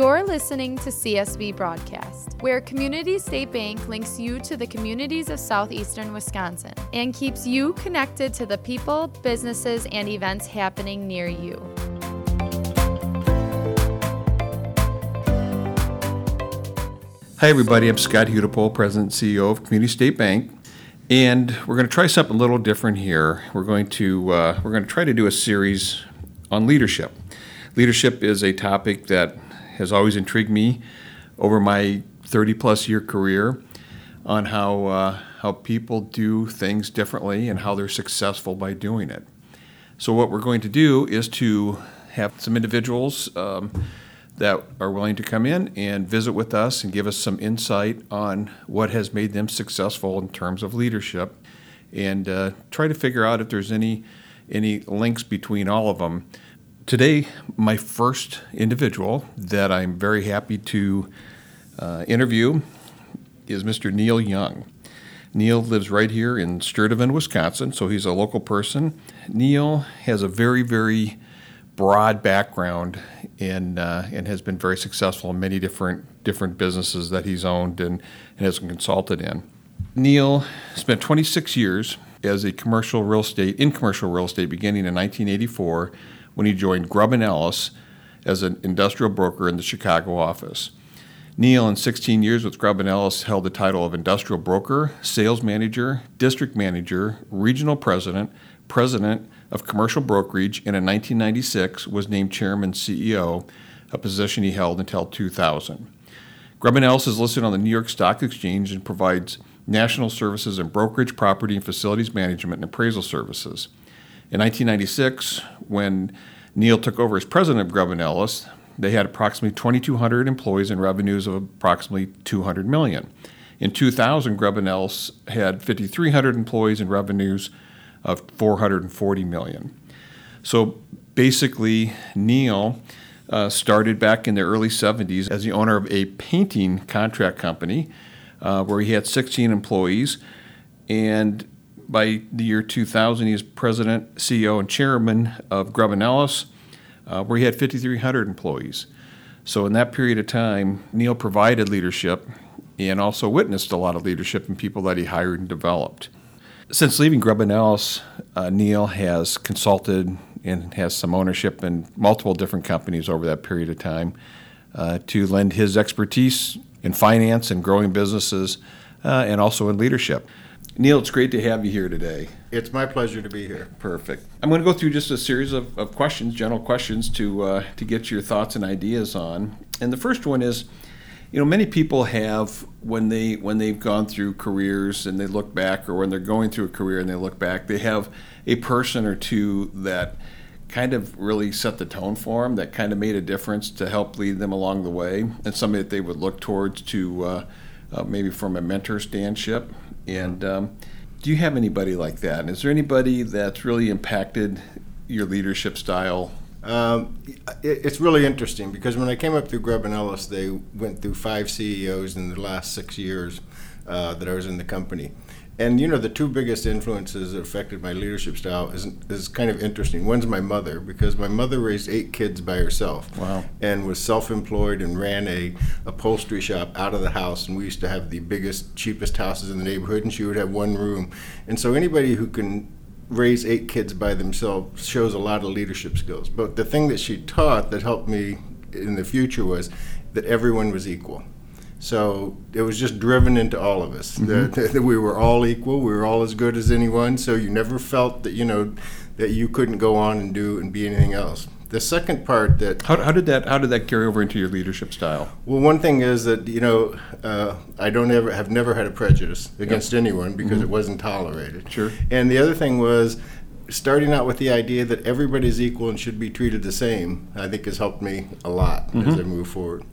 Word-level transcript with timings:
You're 0.00 0.24
listening 0.24 0.78
to 0.78 0.88
CSB 0.88 1.54
Broadcast, 1.54 2.34
where 2.40 2.62
Community 2.62 3.18
State 3.18 3.52
Bank 3.52 3.86
links 3.86 4.18
you 4.18 4.40
to 4.40 4.56
the 4.56 4.66
communities 4.66 5.28
of 5.28 5.38
southeastern 5.38 6.14
Wisconsin 6.14 6.72
and 6.94 7.12
keeps 7.12 7.46
you 7.46 7.74
connected 7.74 8.32
to 8.32 8.46
the 8.46 8.56
people, 8.56 9.08
businesses, 9.22 9.86
and 9.92 10.08
events 10.08 10.46
happening 10.46 11.06
near 11.06 11.28
you. 11.28 11.62
Hi, 17.36 17.50
everybody. 17.50 17.90
I'm 17.90 17.98
Scott 17.98 18.28
Huedepohl, 18.28 18.72
President 18.72 19.12
CEO 19.12 19.50
of 19.50 19.64
Community 19.64 19.92
State 19.92 20.16
Bank, 20.16 20.50
and 21.10 21.54
we're 21.66 21.76
going 21.76 21.86
to 21.86 21.92
try 21.92 22.06
something 22.06 22.36
a 22.36 22.38
little 22.38 22.56
different 22.56 22.96
here. 22.96 23.44
We're 23.52 23.64
going 23.64 23.88
to 23.88 24.32
uh, 24.32 24.60
we're 24.64 24.70
going 24.70 24.84
to 24.84 24.88
try 24.88 25.04
to 25.04 25.12
do 25.12 25.26
a 25.26 25.30
series 25.30 26.02
on 26.50 26.66
leadership. 26.66 27.12
Leadership 27.76 28.24
is 28.24 28.42
a 28.42 28.54
topic 28.54 29.06
that 29.08 29.36
has 29.80 29.92
always 29.92 30.14
intrigued 30.14 30.50
me 30.50 30.80
over 31.38 31.58
my 31.58 32.02
30 32.22 32.54
plus 32.54 32.88
year 32.88 33.00
career 33.00 33.62
on 34.24 34.46
how 34.46 34.86
uh, 34.86 35.18
how 35.40 35.52
people 35.52 36.02
do 36.02 36.46
things 36.46 36.90
differently 36.90 37.48
and 37.48 37.60
how 37.60 37.74
they're 37.74 37.88
successful 37.88 38.54
by 38.54 38.74
doing 38.74 39.10
it. 39.10 39.26
So 39.96 40.12
what 40.12 40.30
we're 40.30 40.40
going 40.40 40.60
to 40.60 40.68
do 40.68 41.06
is 41.06 41.28
to 41.28 41.78
have 42.12 42.40
some 42.40 42.56
individuals. 42.56 43.34
Um, 43.36 43.72
that 44.36 44.58
are 44.80 44.90
willing 44.90 45.14
to 45.16 45.22
come 45.22 45.44
in 45.44 45.70
and 45.76 46.08
visit 46.08 46.32
with 46.32 46.54
us 46.54 46.82
and 46.82 46.94
give 46.94 47.06
us 47.06 47.18
some 47.18 47.38
insight 47.40 48.00
on 48.10 48.50
what 48.66 48.88
has 48.88 49.12
made 49.12 49.34
them 49.34 49.50
successful 49.50 50.18
in 50.18 50.30
terms 50.30 50.62
of 50.62 50.72
leadership 50.72 51.34
and 51.92 52.26
uh, 52.26 52.52
try 52.70 52.88
to 52.88 52.94
figure 52.94 53.22
out 53.22 53.42
if 53.42 53.50
there's 53.50 53.70
any 53.70 54.02
any 54.50 54.80
links 54.80 55.22
between 55.22 55.68
all 55.68 55.90
of 55.90 55.98
them. 55.98 56.26
Today, 56.86 57.28
my 57.56 57.76
first 57.76 58.40
individual 58.52 59.24
that 59.36 59.70
I'm 59.70 59.98
very 59.98 60.24
happy 60.24 60.58
to 60.58 61.08
uh, 61.78 62.04
interview 62.08 62.62
is 63.46 63.62
Mr. 63.62 63.92
Neil 63.92 64.20
Young. 64.20 64.64
Neil 65.32 65.62
lives 65.62 65.90
right 65.90 66.10
here 66.10 66.36
in 66.36 66.60
Sturtevant, 66.60 67.12
Wisconsin, 67.12 67.72
so 67.72 67.88
he's 67.88 68.06
a 68.06 68.12
local 68.12 68.40
person. 68.40 68.98
Neil 69.28 69.78
has 69.78 70.22
a 70.22 70.28
very, 70.28 70.62
very 70.62 71.18
broad 71.76 72.22
background 72.22 72.98
and 73.38 73.78
uh, 73.78 74.04
and 74.12 74.26
has 74.26 74.42
been 74.42 74.58
very 74.58 74.76
successful 74.76 75.30
in 75.30 75.38
many 75.38 75.58
different 75.58 76.24
different 76.24 76.58
businesses 76.58 77.10
that 77.10 77.24
he's 77.24 77.44
owned 77.44 77.80
and, 77.80 78.02
and 78.36 78.46
has 78.46 78.58
consulted 78.58 79.20
in. 79.20 79.42
Neil 79.94 80.44
spent 80.74 81.00
26 81.00 81.56
years 81.56 81.98
as 82.24 82.42
a 82.44 82.52
commercial 82.52 83.02
real 83.02 83.20
estate 83.20 83.56
in 83.60 83.70
commercial 83.70 84.10
real 84.10 84.24
estate 84.24 84.46
beginning 84.46 84.84
in 84.86 84.94
1984 84.94 85.92
when 86.34 86.46
he 86.46 86.52
joined 86.52 86.88
Grubb 86.88 87.14
Ellis 87.14 87.70
as 88.24 88.42
an 88.42 88.60
industrial 88.62 89.10
broker 89.10 89.48
in 89.48 89.56
the 89.56 89.62
Chicago 89.62 90.16
office. 90.16 90.70
Neil, 91.36 91.68
in 91.68 91.76
16 91.76 92.22
years 92.22 92.44
with 92.44 92.58
Grubb 92.58 92.80
Ellis, 92.80 93.22
held 93.22 93.44
the 93.44 93.50
title 93.50 93.84
of 93.84 93.94
industrial 93.94 94.40
broker, 94.40 94.92
sales 95.00 95.42
manager, 95.42 96.02
district 96.18 96.54
manager, 96.54 97.18
regional 97.30 97.76
president, 97.76 98.30
president, 98.68 99.28
of 99.50 99.66
commercial 99.66 100.02
brokerage 100.02 100.58
and 100.58 100.76
in 100.76 100.84
1996 100.84 101.86
was 101.88 102.08
named 102.08 102.30
chairman 102.30 102.72
CEO, 102.72 103.48
a 103.92 103.98
position 103.98 104.44
he 104.44 104.52
held 104.52 104.78
until 104.78 105.06
2000. 105.06 105.92
Grubb 106.60 106.76
& 106.76 106.82
Ellis 106.82 107.06
is 107.06 107.18
listed 107.18 107.42
on 107.42 107.52
the 107.52 107.58
New 107.58 107.70
York 107.70 107.88
Stock 107.88 108.22
Exchange 108.22 108.70
and 108.70 108.84
provides 108.84 109.38
national 109.66 110.10
services 110.10 110.58
in 110.58 110.68
brokerage, 110.68 111.16
property 111.16 111.56
and 111.56 111.64
facilities 111.64 112.14
management, 112.14 112.58
and 112.58 112.64
appraisal 112.64 113.02
services. 113.02 113.68
In 114.32 114.38
1996, 114.38 115.40
when 115.66 116.16
Neil 116.54 116.78
took 116.78 117.00
over 117.00 117.16
as 117.16 117.24
president 117.24 117.66
of 117.66 117.72
Grubb 117.72 117.98
& 117.98 118.00
Ellis, 118.00 118.46
they 118.78 118.92
had 118.92 119.04
approximately 119.04 119.54
2,200 119.54 120.28
employees 120.28 120.70
and 120.70 120.80
revenues 120.80 121.26
of 121.26 121.34
approximately 121.34 122.06
200 122.24 122.68
million. 122.68 123.12
In 123.58 123.72
2000, 123.72 124.36
Grubb 124.36 124.56
& 124.58 124.66
Ellis 124.68 125.10
had 125.26 125.62
5,300 125.64 126.36
employees 126.36 126.80
and 126.80 126.88
revenues 126.88 127.50
of 128.04 128.22
440 128.36 129.24
million. 129.24 129.78
So 130.44 130.78
basically, 131.16 131.92
Neil 132.14 132.80
uh, 133.28 133.48
started 133.48 133.98
back 133.98 134.28
in 134.28 134.36
the 134.36 134.42
early 134.42 134.68
70s 134.68 135.28
as 135.28 135.42
the 135.42 135.50
owner 135.50 135.76
of 135.76 135.90
a 135.90 136.04
painting 136.04 136.78
contract 136.86 137.36
company 137.36 137.90
uh, 138.40 138.62
where 138.62 138.80
he 138.80 138.92
had 138.92 139.08
16 139.08 139.50
employees. 139.50 140.18
And 140.88 141.49
by 141.90 142.22
the 142.32 142.44
year 142.44 142.62
2000, 142.62 143.26
he 143.26 143.32
was 143.32 143.42
president, 143.42 144.14
CEO, 144.14 144.60
and 144.60 144.68
chairman 144.68 145.32
of 145.50 145.72
Grubb 145.72 146.00
& 146.00 146.02
Ellis, 146.02 146.46
uh, 147.06 147.24
where 147.24 147.38
he 147.38 147.44
had 147.44 147.54
5,300 147.54 148.28
employees. 148.28 148.86
So 149.44 149.66
in 149.66 149.72
that 149.72 149.90
period 149.90 150.18
of 150.18 150.26
time, 150.26 150.84
Neil 150.92 151.14
provided 151.14 151.68
leadership 151.68 152.28
and 152.78 153.00
also 153.00 153.28
witnessed 153.28 153.72
a 153.72 153.76
lot 153.76 153.96
of 153.96 154.02
leadership 154.02 154.48
in 154.48 154.54
people 154.54 154.82
that 154.82 154.96
he 154.96 155.06
hired 155.06 155.40
and 155.40 155.48
developed. 155.48 156.08
Since 156.70 157.00
leaving 157.00 157.18
Grubb 157.18 157.40
and 157.40 157.50
Ellis, 157.50 158.00
uh, 158.36 158.48
Neil 158.50 158.86
has 158.86 159.36
consulted 159.36 160.16
and 160.44 160.72
has 160.74 160.94
some 160.94 161.14
ownership 161.14 161.64
in 161.64 161.88
multiple 161.96 162.34
different 162.34 162.64
companies 162.64 163.08
over 163.08 163.26
that 163.26 163.42
period 163.42 163.68
of 163.68 163.78
time 163.78 164.14
uh, 164.74 165.00
to 165.08 165.26
lend 165.26 165.54
his 165.54 165.76
expertise 165.76 166.56
in 166.82 166.92
finance 166.92 167.50
and 167.50 167.64
growing 167.64 167.92
businesses 167.92 168.58
uh, 169.04 169.24
and 169.26 169.40
also 169.40 169.68
in 169.68 169.76
leadership. 169.76 170.28
Neil, 170.80 170.98
it's 170.98 171.10
great 171.10 171.30
to 171.32 171.42
have 171.42 171.62
you 171.62 171.70
here 171.70 171.90
today. 171.90 172.30
It's 172.50 172.72
my 172.72 172.86
pleasure 172.86 173.20
to 173.20 173.28
be 173.28 173.46
here. 173.46 173.68
Perfect. 173.80 174.24
I'm 174.42 174.48
going 174.48 174.62
to 174.62 174.64
go 174.64 174.72
through 174.72 174.88
just 174.92 175.10
a 175.10 175.18
series 175.18 175.52
of, 175.52 175.78
of 175.78 175.94
questions, 175.94 176.32
general 176.32 176.58
questions, 176.58 177.10
to 177.10 177.42
uh, 177.42 177.64
to 177.76 177.84
get 177.84 178.10
your 178.10 178.22
thoughts 178.22 178.56
and 178.56 178.64
ideas 178.64 179.14
on. 179.14 179.58
And 179.82 179.92
the 179.92 179.98
first 179.98 180.24
one 180.24 180.40
is, 180.40 180.64
you 181.32 181.38
know 181.38 181.44
many 181.44 181.66
people 181.66 182.04
have 182.04 182.64
when 182.80 183.10
they 183.10 183.34
when 183.34 183.58
they've 183.58 183.78
gone 183.78 184.06
through 184.06 184.32
careers 184.36 185.04
and 185.06 185.20
they 185.20 185.26
look 185.26 185.54
back 185.54 185.86
or 185.86 185.96
when 185.96 186.08
they're 186.08 186.18
going 186.18 186.48
through 186.48 186.64
a 186.64 186.68
career 186.68 186.98
and 186.98 187.10
they 187.10 187.14
look 187.14 187.38
back 187.38 187.66
they 187.66 187.78
have 187.78 188.08
a 188.46 188.56
person 188.56 189.04
or 189.04 189.14
two 189.14 189.70
that 189.74 190.16
kind 190.68 190.94
of 190.94 191.16
really 191.18 191.52
set 191.52 191.76
the 191.76 191.84
tone 191.84 192.16
for 192.16 192.42
them 192.42 192.56
that 192.56 192.72
kind 192.72 192.90
of 192.90 192.98
made 192.98 193.14
a 193.14 193.20
difference 193.20 193.70
to 193.70 193.88
help 193.88 194.18
lead 194.18 194.38
them 194.38 194.50
along 194.50 194.82
the 194.82 194.90
way 194.90 195.20
and 195.44 195.54
somebody 195.54 195.82
that 195.82 195.90
they 195.90 196.00
would 196.00 196.16
look 196.16 196.40
towards 196.40 196.80
to 196.80 197.24
uh, 197.24 197.44
uh, 197.92 198.02
maybe 198.02 198.30
from 198.30 198.56
a 198.56 198.60
mentor 198.60 198.96
standship 198.96 199.68
and 200.06 200.44
um, 200.44 200.76
do 201.22 201.30
you 201.30 201.36
have 201.36 201.56
anybody 201.56 201.96
like 201.96 202.20
that 202.20 202.40
and 202.40 202.50
is 202.50 202.62
there 202.62 202.70
anybody 202.70 203.22
that's 203.22 203.64
really 203.64 203.90
impacted 203.90 204.60
your 205.06 205.26
leadership 205.26 205.76
style 205.76 206.32
um, 206.62 207.18
it, 207.62 207.84
it's 207.84 208.00
really 208.00 208.26
interesting 208.26 208.70
because 208.70 208.96
when 208.96 209.08
I 209.08 209.16
came 209.16 209.34
up 209.34 209.48
through 209.48 209.60
Grubb 209.60 209.84
and 209.84 209.94
Ellis, 209.94 210.26
they 210.26 210.50
went 210.50 211.00
through 211.00 211.14
five 211.14 211.50
CEOs 211.50 212.16
in 212.16 212.28
the 212.28 212.40
last 212.40 212.74
six 212.74 212.98
years 212.98 213.40
uh, 213.86 214.14
that 214.14 214.28
I 214.28 214.34
was 214.34 214.46
in 214.46 214.58
the 214.58 214.64
company. 214.64 215.12
And 215.60 215.78
you 215.78 215.86
know, 215.86 215.98
the 215.98 216.08
two 216.08 216.26
biggest 216.26 216.64
influences 216.64 217.32
that 217.34 217.40
affected 217.40 217.82
my 217.82 217.92
leadership 217.92 218.38
style 218.38 218.70
is, 218.70 218.86
is 219.10 219.28
kind 219.28 219.50
of 219.50 219.62
interesting. 219.62 220.06
One's 220.06 220.26
my 220.26 220.40
mother, 220.40 220.80
because 220.80 221.18
my 221.18 221.28
mother 221.28 221.60
raised 221.60 221.86
eight 221.86 222.14
kids 222.14 222.40
by 222.40 222.56
herself. 222.56 223.14
Wow. 223.18 223.44
And 223.60 223.86
was 223.86 224.02
self 224.02 224.30
employed 224.30 224.80
and 224.80 224.98
ran 224.98 225.28
a 225.28 225.54
upholstery 225.84 226.40
shop 226.40 226.70
out 226.78 226.94
of 226.94 227.02
the 227.02 227.10
house. 227.10 227.46
And 227.46 227.58
we 227.58 227.64
used 227.64 227.80
to 227.80 227.90
have 227.90 228.08
the 228.08 228.20
biggest, 228.20 228.74
cheapest 228.74 229.18
houses 229.18 229.50
in 229.50 229.58
the 229.58 229.64
neighborhood, 229.64 230.02
and 230.02 230.10
she 230.10 230.24
would 230.24 230.36
have 230.36 230.48
one 230.48 230.76
room. 230.76 231.10
And 231.46 231.60
so 231.60 231.74
anybody 231.74 232.14
who 232.14 232.26
can 232.26 232.72
raise 233.10 233.44
eight 233.44 233.68
kids 233.68 233.92
by 233.92 234.14
themselves 234.14 234.86
shows 234.86 235.12
a 235.12 235.18
lot 235.18 235.44
of 235.44 235.50
leadership 235.50 235.98
skills. 235.98 236.30
But 236.30 236.56
the 236.56 236.64
thing 236.64 236.88
that 236.88 237.00
she 237.00 237.20
taught 237.20 237.70
that 237.70 237.82
helped 237.82 238.08
me 238.08 238.38
in 238.72 238.94
the 238.94 239.04
future 239.04 239.44
was 239.44 239.68
that 240.14 240.24
everyone 240.24 240.70
was 240.70 240.88
equal. 240.88 241.22
So 241.80 242.36
it 242.52 242.60
was 242.60 242.78
just 242.78 243.00
driven 243.00 243.38
into 243.38 243.58
all 243.58 243.82
of 243.82 243.94
us 243.94 244.18
mm-hmm. 244.18 244.52
that, 244.52 244.72
that, 244.72 244.82
we 244.82 244.98
were 244.98 245.18
all 245.18 245.46
equal. 245.46 245.80
We 245.80 245.92
were 245.92 246.04
all 246.04 246.22
as 246.22 246.34
good 246.34 246.54
as 246.54 246.70
anyone. 246.70 247.16
So 247.16 247.34
you 247.34 247.48
never 247.48 247.78
felt 247.78 248.22
that 248.22 248.32
you 248.32 248.44
know 248.44 248.74
that 249.16 249.30
you 249.30 249.48
couldn't 249.48 249.78
go 249.78 249.96
on 249.96 250.18
and 250.18 250.32
do 250.32 250.58
and 250.58 250.72
be 250.72 250.86
anything 250.86 251.14
else. 251.14 251.48
The 251.70 251.80
second 251.80 252.26
part 252.26 252.58
that 252.58 252.82
how, 252.82 252.96
how 253.02 253.12
did 253.12 253.26
that 253.26 253.48
how 253.48 253.56
did 253.56 253.70
that 253.70 253.88
carry 253.88 254.04
over 254.04 254.20
into 254.20 254.38
your 254.38 254.48
leadership 254.48 254.92
style? 254.92 255.32
Well, 255.46 255.60
one 255.60 255.78
thing 255.78 256.02
is 256.02 256.24
that 256.24 256.46
you 256.48 256.60
know 256.60 256.98
uh, 257.24 257.56
I 257.78 257.88
don't 257.88 258.10
ever 258.10 258.30
have 258.30 258.50
never 258.50 258.74
had 258.74 258.86
a 258.86 258.90
prejudice 258.90 259.50
against 259.58 259.92
yep. 259.92 260.00
anyone 260.00 260.34
because 260.34 260.58
mm-hmm. 260.58 260.62
it 260.64 260.68
wasn't 260.68 261.00
tolerated. 261.00 261.72
Sure. 261.72 261.92
And 262.10 262.30
the 262.30 262.36
other 262.36 262.54
thing 262.54 262.78
was 262.78 263.18
starting 263.70 264.12
out 264.12 264.26
with 264.26 264.36
the 264.36 264.50
idea 264.50 264.84
that 264.84 265.06
everybody's 265.06 265.60
equal 265.60 265.88
and 265.88 265.98
should 265.98 266.18
be 266.18 266.28
treated 266.28 266.62
the 266.62 266.72
same. 266.72 267.28
I 267.34 267.48
think 267.48 267.64
has 267.64 267.78
helped 267.78 268.02
me 268.02 268.28
a 268.44 268.50
lot 268.50 268.88
mm-hmm. 268.88 269.08
as 269.08 269.18
I 269.18 269.22
move 269.22 269.48
forward. 269.48 269.84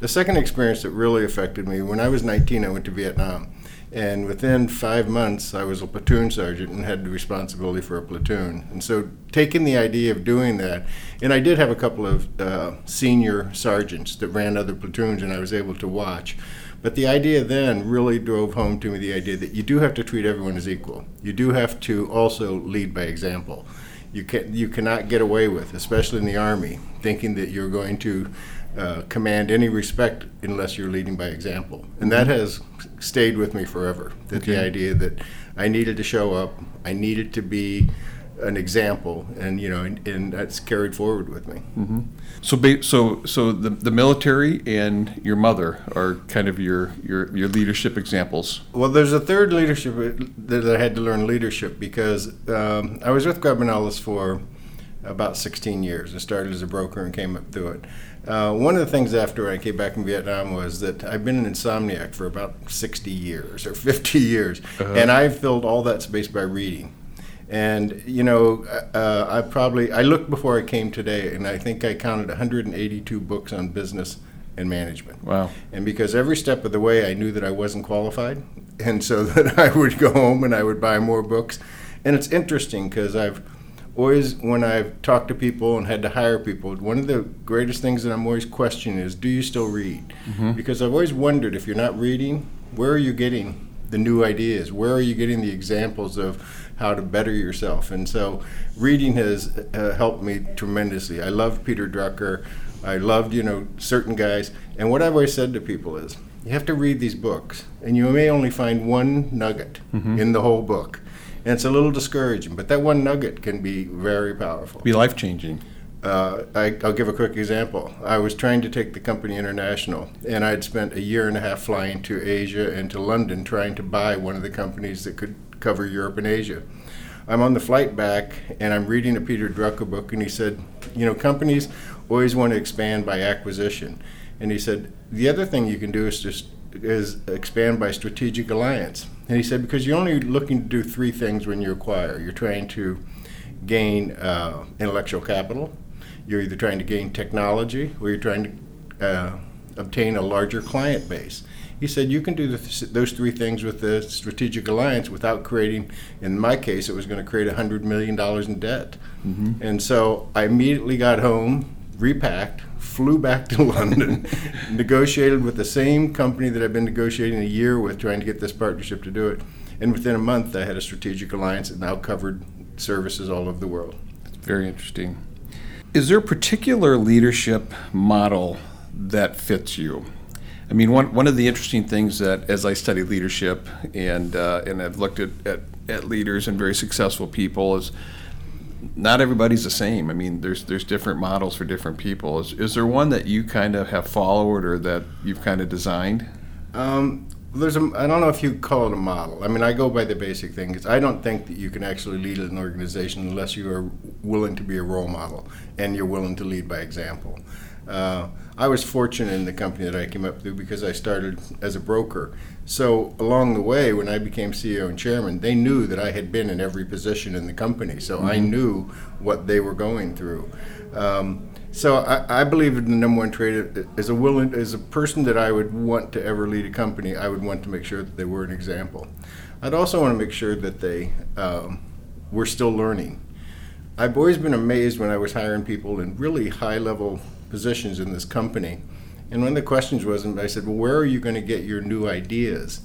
The 0.00 0.08
second 0.08 0.38
experience 0.38 0.80
that 0.82 0.90
really 0.90 1.26
affected 1.26 1.68
me 1.68 1.82
when 1.82 2.00
I 2.00 2.08
was 2.08 2.22
19, 2.22 2.64
I 2.64 2.70
went 2.70 2.86
to 2.86 2.90
Vietnam. 2.90 3.52
And 3.92 4.24
within 4.24 4.66
five 4.66 5.08
months, 5.08 5.52
I 5.52 5.64
was 5.64 5.82
a 5.82 5.86
platoon 5.86 6.30
sergeant 6.30 6.70
and 6.70 6.86
had 6.86 7.04
the 7.04 7.10
responsibility 7.10 7.82
for 7.82 7.98
a 7.98 8.02
platoon. 8.02 8.66
And 8.70 8.82
so, 8.82 9.10
taking 9.30 9.64
the 9.64 9.76
idea 9.76 10.12
of 10.12 10.24
doing 10.24 10.56
that, 10.56 10.86
and 11.20 11.34
I 11.34 11.40
did 11.40 11.58
have 11.58 11.68
a 11.68 11.74
couple 11.74 12.06
of 12.06 12.40
uh, 12.40 12.76
senior 12.86 13.52
sergeants 13.52 14.16
that 14.16 14.28
ran 14.28 14.56
other 14.56 14.74
platoons, 14.74 15.22
and 15.22 15.32
I 15.32 15.38
was 15.38 15.52
able 15.52 15.74
to 15.74 15.88
watch. 15.88 16.38
But 16.80 16.94
the 16.94 17.06
idea 17.06 17.44
then 17.44 17.86
really 17.86 18.18
drove 18.18 18.54
home 18.54 18.80
to 18.80 18.90
me 18.90 18.98
the 18.98 19.12
idea 19.12 19.36
that 19.36 19.52
you 19.52 19.62
do 19.62 19.80
have 19.80 19.92
to 19.94 20.04
treat 20.04 20.24
everyone 20.24 20.56
as 20.56 20.68
equal. 20.68 21.04
You 21.22 21.34
do 21.34 21.50
have 21.50 21.78
to 21.80 22.10
also 22.10 22.54
lead 22.54 22.94
by 22.94 23.02
example. 23.02 23.66
You 24.12 24.24
can 24.24 24.54
you 24.54 24.68
cannot 24.68 25.08
get 25.08 25.20
away 25.20 25.46
with, 25.48 25.74
especially 25.74 26.20
in 26.20 26.24
the 26.24 26.36
army, 26.36 26.78
thinking 27.02 27.34
that 27.34 27.50
you're 27.50 27.68
going 27.68 27.98
to 27.98 28.30
uh, 28.76 29.02
command 29.08 29.50
any 29.50 29.68
respect 29.68 30.24
unless 30.42 30.78
you're 30.78 30.90
leading 30.90 31.16
by 31.16 31.26
example. 31.26 31.86
And 32.00 32.10
that 32.12 32.26
has 32.26 32.60
stayed 32.98 33.36
with 33.36 33.54
me 33.54 33.64
forever. 33.64 34.12
That 34.28 34.42
the 34.42 34.56
idea 34.56 34.94
that 34.94 35.20
I 35.56 35.68
needed 35.68 35.96
to 35.96 36.02
show 36.02 36.34
up, 36.34 36.54
I 36.84 36.92
needed 36.92 37.32
to 37.34 37.42
be 37.42 37.88
an 38.42 38.56
example, 38.56 39.26
and 39.38 39.60
you 39.60 39.68
know, 39.68 39.82
and, 39.82 40.06
and 40.08 40.32
that's 40.32 40.60
carried 40.60 40.94
forward 40.94 41.28
with 41.28 41.46
me. 41.46 41.60
So, 42.42 42.56
ba- 42.56 42.82
so, 42.82 43.22
so 43.24 43.52
the, 43.52 43.70
the 43.70 43.90
military 43.90 44.62
and 44.66 45.20
your 45.22 45.36
mother 45.36 45.84
are 45.94 46.14
kind 46.28 46.48
of 46.48 46.58
your, 46.58 46.92
your, 47.02 47.36
your 47.36 47.48
leadership 47.48 47.98
examples. 47.98 48.62
Well, 48.72 48.88
there's 48.88 49.12
a 49.12 49.20
third 49.20 49.52
leadership 49.52 49.94
uh, 49.94 50.24
that 50.38 50.74
I 50.74 50.78
had 50.78 50.94
to 50.94 51.00
learn 51.02 51.26
leadership 51.26 51.78
because 51.78 52.28
um, 52.48 52.98
I 53.04 53.10
was 53.10 53.26
with 53.26 53.40
Grubb 53.40 53.60
and 53.60 53.68
Ellis 53.68 53.98
for 53.98 54.40
about 55.04 55.36
16 55.36 55.82
years. 55.82 56.14
I 56.14 56.18
started 56.18 56.52
as 56.52 56.62
a 56.62 56.66
broker 56.66 57.04
and 57.04 57.14
came 57.14 57.36
up 57.36 57.50
through 57.52 57.68
it. 57.68 57.84
Uh, 58.28 58.52
one 58.52 58.74
of 58.74 58.80
the 58.80 58.86
things 58.86 59.14
after 59.14 59.50
I 59.50 59.56
came 59.56 59.76
back 59.76 59.94
from 59.94 60.04
Vietnam 60.04 60.52
was 60.52 60.80
that 60.80 61.02
I've 61.04 61.24
been 61.24 61.44
an 61.44 61.50
insomniac 61.50 62.14
for 62.14 62.26
about 62.26 62.70
60 62.70 63.10
years 63.10 63.66
or 63.66 63.74
50 63.74 64.18
years, 64.18 64.60
and 64.78 65.10
I've 65.10 65.38
filled 65.38 65.64
all 65.64 65.82
that 65.84 66.02
space 66.02 66.28
by 66.28 66.42
reading. 66.42 66.94
And 67.48 68.02
you 68.06 68.22
know, 68.22 68.64
uh, 68.94 69.26
I 69.28 69.42
probably 69.42 69.90
I 69.90 70.02
looked 70.02 70.30
before 70.30 70.58
I 70.58 70.62
came 70.62 70.90
today, 70.90 71.34
and 71.34 71.48
I 71.48 71.58
think 71.58 71.84
I 71.84 71.94
counted 71.94 72.28
182 72.28 73.20
books 73.20 73.52
on 73.52 73.68
business 73.70 74.18
and 74.56 74.68
management. 74.68 75.24
Wow. 75.24 75.50
And 75.72 75.84
because 75.84 76.14
every 76.14 76.36
step 76.36 76.64
of 76.64 76.72
the 76.72 76.78
way 76.78 77.10
I 77.10 77.14
knew 77.14 77.32
that 77.32 77.42
I 77.42 77.50
wasn't 77.50 77.84
qualified, 77.84 78.42
and 78.78 79.02
so 79.02 79.24
that 79.34 79.58
I 79.58 79.76
would 79.76 79.98
go 79.98 80.12
home 80.12 80.44
and 80.44 80.54
I 80.54 80.62
would 80.62 80.80
buy 80.80 80.98
more 80.98 81.22
books. 81.22 81.58
And 82.04 82.14
it's 82.14 82.28
interesting 82.28 82.88
because 82.88 83.16
I've 83.16 83.42
always, 83.96 84.36
when 84.36 84.62
I've 84.64 85.00
talked 85.02 85.28
to 85.28 85.34
people 85.34 85.76
and 85.78 85.86
had 85.86 86.02
to 86.02 86.08
hire 86.10 86.38
people, 86.38 86.74
one 86.76 86.98
of 86.98 87.06
the 87.06 87.20
greatest 87.44 87.82
things 87.82 88.02
that 88.04 88.12
I'm 88.12 88.26
always 88.26 88.44
questioning 88.44 88.98
is, 88.98 89.14
do 89.14 89.28
you 89.28 89.42
still 89.42 89.66
read? 89.68 90.12
Because 90.54 90.80
I've 90.82 90.92
always 90.92 91.12
wondered 91.12 91.54
if 91.54 91.66
you're 91.66 91.76
not 91.76 91.98
reading, 91.98 92.48
where 92.74 92.92
are 92.92 92.98
you 92.98 93.12
getting 93.12 93.68
the 93.90 93.98
new 93.98 94.24
ideas? 94.24 94.72
Where 94.72 94.94
are 94.94 95.00
you 95.00 95.14
getting 95.14 95.40
the 95.40 95.50
examples 95.50 96.16
of 96.16 96.70
how 96.76 96.94
to 96.94 97.02
better 97.02 97.32
yourself? 97.32 97.90
And 97.90 98.08
so, 98.08 98.42
reading 98.76 99.14
has 99.14 99.56
uh, 99.74 99.94
helped 99.96 100.22
me 100.22 100.46
tremendously. 100.56 101.20
I 101.20 101.28
loved 101.28 101.64
Peter 101.64 101.88
Drucker. 101.88 102.44
I 102.84 102.96
loved, 102.96 103.34
you 103.34 103.42
know, 103.42 103.66
certain 103.78 104.14
guys. 104.14 104.52
And 104.78 104.90
what 104.90 105.02
I've 105.02 105.12
always 105.12 105.34
said 105.34 105.52
to 105.54 105.60
people 105.60 105.96
is, 105.96 106.16
you 106.46 106.52
have 106.52 106.64
to 106.66 106.74
read 106.74 107.00
these 107.00 107.14
books, 107.14 107.64
and 107.82 107.96
you 107.96 108.08
may 108.08 108.30
only 108.30 108.50
find 108.50 108.86
one 108.88 109.28
nugget 109.36 109.80
in 110.18 110.32
the 110.32 110.40
whole 110.40 110.62
book. 110.62 111.00
And 111.44 111.54
it's 111.54 111.64
a 111.64 111.70
little 111.70 111.90
discouraging, 111.90 112.54
but 112.54 112.68
that 112.68 112.82
one 112.82 113.02
nugget 113.02 113.42
can 113.42 113.62
be 113.62 113.84
very 113.84 114.34
powerful. 114.34 114.80
Be 114.82 114.92
life 114.92 115.16
changing. 115.16 115.62
Uh, 116.02 116.44
I, 116.54 116.76
I'll 116.82 116.94
give 116.94 117.08
a 117.08 117.12
quick 117.12 117.36
example. 117.36 117.94
I 118.02 118.18
was 118.18 118.34
trying 118.34 118.62
to 118.62 118.68
take 118.68 118.94
the 118.94 119.00
company 119.00 119.36
international, 119.36 120.10
and 120.26 120.44
I'd 120.44 120.64
spent 120.64 120.94
a 120.94 121.00
year 121.00 121.28
and 121.28 121.36
a 121.36 121.40
half 121.40 121.60
flying 121.60 122.02
to 122.02 122.22
Asia 122.22 122.72
and 122.72 122.90
to 122.90 122.98
London 122.98 123.44
trying 123.44 123.74
to 123.74 123.82
buy 123.82 124.16
one 124.16 124.34
of 124.34 124.42
the 124.42 124.50
companies 124.50 125.04
that 125.04 125.16
could 125.16 125.34
cover 125.60 125.86
Europe 125.86 126.16
and 126.16 126.26
Asia. 126.26 126.62
I'm 127.28 127.42
on 127.42 127.54
the 127.54 127.60
flight 127.60 127.96
back, 127.96 128.32
and 128.58 128.72
I'm 128.72 128.86
reading 128.86 129.16
a 129.16 129.20
Peter 129.20 129.48
Drucker 129.48 129.88
book, 129.88 130.12
and 130.12 130.22
he 130.22 130.28
said, 130.28 130.60
You 130.96 131.04
know, 131.04 131.14
companies 131.14 131.68
always 132.08 132.34
want 132.34 132.52
to 132.52 132.56
expand 132.56 133.04
by 133.04 133.20
acquisition. 133.20 134.02
And 134.40 134.50
he 134.50 134.58
said, 134.58 134.92
The 135.12 135.28
other 135.28 135.44
thing 135.44 135.66
you 135.66 135.78
can 135.78 135.90
do 135.90 136.06
is 136.06 136.20
just 136.20 136.46
is 136.72 137.18
expand 137.28 137.78
by 137.78 137.90
strategic 137.90 138.50
alliance. 138.50 139.06
And 139.30 139.36
he 139.36 139.44
said, 139.44 139.62
because 139.62 139.86
you're 139.86 139.96
only 139.96 140.18
looking 140.18 140.62
to 140.62 140.68
do 140.68 140.82
three 140.82 141.12
things 141.12 141.46
when 141.46 141.62
you 141.62 141.70
acquire. 141.70 142.18
You're 142.18 142.32
trying 142.32 142.66
to 142.68 142.98
gain 143.64 144.10
uh, 144.16 144.64
intellectual 144.80 145.20
capital, 145.20 145.72
you're 146.26 146.40
either 146.40 146.56
trying 146.56 146.78
to 146.78 146.84
gain 146.84 147.12
technology, 147.12 147.94
or 148.00 148.10
you're 148.10 148.18
trying 148.18 148.58
to 148.98 149.06
uh, 149.06 149.38
obtain 149.76 150.16
a 150.16 150.20
larger 150.20 150.60
client 150.60 151.08
base. 151.08 151.44
He 151.78 151.86
said 151.86 152.10
you 152.10 152.20
can 152.20 152.34
do 152.34 152.48
the, 152.48 152.86
those 152.86 153.12
three 153.12 153.30
things 153.30 153.62
with 153.62 153.80
the 153.80 154.02
strategic 154.02 154.66
alliance 154.66 155.08
without 155.08 155.44
creating, 155.44 155.92
in 156.20 156.36
my 156.36 156.56
case, 156.56 156.88
it 156.88 156.96
was 156.96 157.06
going 157.06 157.24
to 157.24 157.30
create 157.30 157.46
$100 157.46 157.82
million 157.82 158.18
in 158.18 158.58
debt. 158.58 158.96
And 159.62 159.80
so 159.80 160.28
I 160.34 160.42
immediately 160.42 160.96
got 160.96 161.20
home, 161.20 161.76
repacked, 162.00 162.62
flew 162.78 163.18
back 163.18 163.48
to 163.48 163.62
London, 163.62 164.26
negotiated 164.70 165.44
with 165.44 165.56
the 165.56 165.64
same 165.64 166.12
company 166.14 166.48
that 166.48 166.62
I've 166.62 166.72
been 166.72 166.84
negotiating 166.84 167.40
a 167.40 167.44
year 167.44 167.78
with, 167.78 167.98
trying 167.98 168.20
to 168.20 168.26
get 168.26 168.40
this 168.40 168.52
partnership 168.52 169.02
to 169.04 169.10
do 169.10 169.28
it. 169.28 169.40
And 169.80 169.92
within 169.92 170.14
a 170.14 170.18
month, 170.18 170.54
I 170.54 170.64
had 170.64 170.76
a 170.76 170.80
strategic 170.80 171.32
alliance 171.32 171.70
that 171.70 171.78
now 171.78 171.96
covered 171.96 172.44
services 172.76 173.30
all 173.30 173.48
over 173.48 173.58
the 173.58 173.66
world. 173.66 173.96
Very 174.40 174.68
interesting. 174.68 175.16
Is 175.92 176.08
there 176.08 176.18
a 176.18 176.22
particular 176.22 176.96
leadership 176.96 177.72
model 177.92 178.58
that 178.94 179.36
fits 179.36 179.78
you? 179.78 180.04
I 180.70 180.72
mean, 180.72 180.92
one, 180.92 181.12
one 181.12 181.26
of 181.26 181.34
the 181.34 181.48
interesting 181.48 181.84
things 181.88 182.20
that 182.20 182.48
as 182.48 182.64
I 182.64 182.74
study 182.74 183.02
leadership 183.02 183.66
and 183.92 184.36
uh, 184.36 184.62
and 184.66 184.80
I've 184.80 184.98
looked 184.98 185.18
at, 185.18 185.30
at, 185.44 185.60
at 185.88 186.04
leaders 186.04 186.46
and 186.46 186.56
very 186.56 186.76
successful 186.76 187.26
people 187.26 187.74
is 187.76 187.90
not 188.96 189.20
everybody's 189.20 189.64
the 189.64 189.70
same. 189.70 190.10
I 190.10 190.14
mean, 190.14 190.40
there's 190.40 190.64
there's 190.64 190.84
different 190.84 191.20
models 191.20 191.54
for 191.56 191.64
different 191.64 191.98
people. 191.98 192.38
Is, 192.40 192.52
is 192.52 192.74
there 192.74 192.86
one 192.86 193.08
that 193.10 193.26
you 193.26 193.44
kind 193.44 193.74
of 193.76 193.88
have 193.88 194.06
followed 194.06 194.64
or 194.64 194.78
that 194.78 195.04
you've 195.24 195.42
kind 195.42 195.60
of 195.60 195.68
designed? 195.68 196.26
Um, 196.74 197.28
there's 197.54 197.76
a, 197.76 197.90
I 197.96 198.06
don't 198.06 198.20
know 198.20 198.28
if 198.28 198.42
you 198.42 198.54
call 198.54 198.86
it 198.86 198.92
a 198.92 198.96
model. 198.96 199.42
I 199.42 199.48
mean, 199.48 199.62
I 199.62 199.72
go 199.72 199.90
by 199.90 200.04
the 200.04 200.14
basic 200.14 200.52
thing. 200.52 200.72
'cause 200.72 200.86
I 200.86 201.00
don't 201.00 201.22
think 201.22 201.46
that 201.46 201.56
you 201.56 201.70
can 201.70 201.82
actually 201.82 202.18
lead 202.18 202.38
an 202.38 202.58
organization 202.58 203.28
unless 203.28 203.56
you 203.56 203.68
are 203.70 203.90
willing 204.22 204.54
to 204.56 204.62
be 204.62 204.76
a 204.76 204.82
role 204.82 205.08
model 205.08 205.48
and 205.78 205.96
you're 205.96 206.06
willing 206.06 206.36
to 206.36 206.44
lead 206.44 206.68
by 206.68 206.78
example. 206.78 207.38
Uh, 207.88 208.28
I 208.60 208.68
was 208.68 208.84
fortunate 208.84 209.32
in 209.32 209.46
the 209.46 209.54
company 209.54 209.86
that 209.86 209.96
I 209.98 210.04
came 210.04 210.26
up 210.26 210.42
through 210.42 210.56
because 210.56 210.84
I 210.84 210.92
started 210.92 211.40
as 211.62 211.76
a 211.76 211.80
broker. 211.80 212.36
So 212.66 213.16
along 213.18 213.54
the 213.54 213.62
way, 213.62 213.94
when 213.94 214.06
I 214.06 214.18
became 214.18 214.52
CEO 214.52 214.86
and 214.86 214.98
chairman, 214.98 215.40
they 215.40 215.54
knew 215.54 215.86
that 215.86 215.98
I 215.98 216.10
had 216.10 216.30
been 216.30 216.50
in 216.50 216.60
every 216.60 216.84
position 216.84 217.34
in 217.34 217.46
the 217.46 217.54
company. 217.54 218.00
So 218.00 218.20
I 218.20 218.38
knew 218.38 218.82
what 219.18 219.46
they 219.46 219.60
were 219.60 219.72
going 219.72 220.14
through. 220.14 220.52
Um, 220.92 221.48
so 221.72 221.96
I, 222.00 222.42
I 222.42 222.44
believe 222.44 222.76
in 222.76 222.84
the 222.84 222.90
number 222.90 223.20
one 223.20 223.30
trait 223.30 223.86
as 223.96 224.10
a 224.10 224.14
willing 224.14 224.52
as 224.52 224.74
a 224.74 224.78
person 224.78 225.22
that 225.22 225.38
I 225.38 225.50
would 225.52 225.72
want 225.72 226.12
to 226.12 226.22
ever 226.22 226.46
lead 226.46 226.66
a 226.66 226.70
company. 226.70 227.16
I 227.16 227.28
would 227.28 227.42
want 227.42 227.62
to 227.62 227.70
make 227.70 227.86
sure 227.86 228.02
that 228.02 228.18
they 228.18 228.26
were 228.26 228.44
an 228.44 228.50
example. 228.50 229.06
I'd 229.62 229.72
also 229.72 230.02
want 230.02 230.12
to 230.12 230.22
make 230.22 230.34
sure 230.34 230.54
that 230.54 230.80
they 230.80 231.14
um, 231.38 231.80
were 232.30 232.44
still 232.44 232.70
learning. 232.70 233.22
I've 233.96 234.18
always 234.18 234.36
been 234.36 234.52
amazed 234.52 234.98
when 234.98 235.08
I 235.08 235.16
was 235.16 235.32
hiring 235.32 235.64
people 235.64 235.98
in 236.00 236.14
really 236.18 236.50
high 236.50 236.76
level 236.76 237.20
positions 237.50 238.00
in 238.00 238.12
this 238.12 238.24
company. 238.24 238.82
And 239.30 239.42
one 239.42 239.48
of 239.48 239.54
the 239.54 239.62
questions 239.62 240.04
was, 240.04 240.24
and 240.24 240.40
I 240.40 240.46
said, 240.46 240.66
Well, 240.66 240.76
where 240.76 240.96
are 240.96 241.04
you 241.04 241.20
going 241.20 241.34
to 241.34 241.40
get 241.40 241.64
your 241.64 241.80
new 241.80 242.08
ideas? 242.08 242.80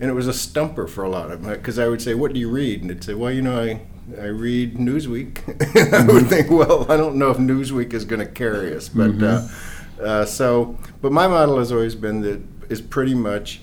And 0.00 0.10
it 0.10 0.14
was 0.14 0.26
a 0.26 0.32
stumper 0.32 0.86
for 0.86 1.04
a 1.04 1.08
lot 1.08 1.30
of 1.30 1.42
them 1.42 1.52
because 1.52 1.78
I 1.78 1.88
would 1.88 2.00
say, 2.00 2.14
What 2.14 2.32
do 2.32 2.40
you 2.40 2.50
read? 2.50 2.80
And 2.80 2.90
they'd 2.90 3.04
say, 3.04 3.14
Well, 3.14 3.32
you 3.32 3.42
know, 3.42 3.60
I, 3.60 3.80
I 4.20 4.26
read 4.26 4.76
Newsweek. 4.76 5.92
I 5.92 6.06
would 6.12 6.28
think, 6.28 6.50
Well, 6.50 6.90
I 6.90 6.96
don't 6.96 7.16
know 7.16 7.30
if 7.30 7.36
Newsweek 7.36 7.92
is 7.92 8.04
going 8.04 8.20
to 8.20 8.30
carry 8.30 8.74
us. 8.74 8.88
But 8.88 9.22
uh, 9.22 9.48
uh, 10.00 10.24
so, 10.24 10.78
but 11.02 11.12
my 11.12 11.28
model 11.28 11.58
has 11.58 11.70
always 11.70 11.94
been 11.94 12.22
that 12.22 12.40
is 12.70 12.80
pretty 12.80 13.14
much, 13.14 13.60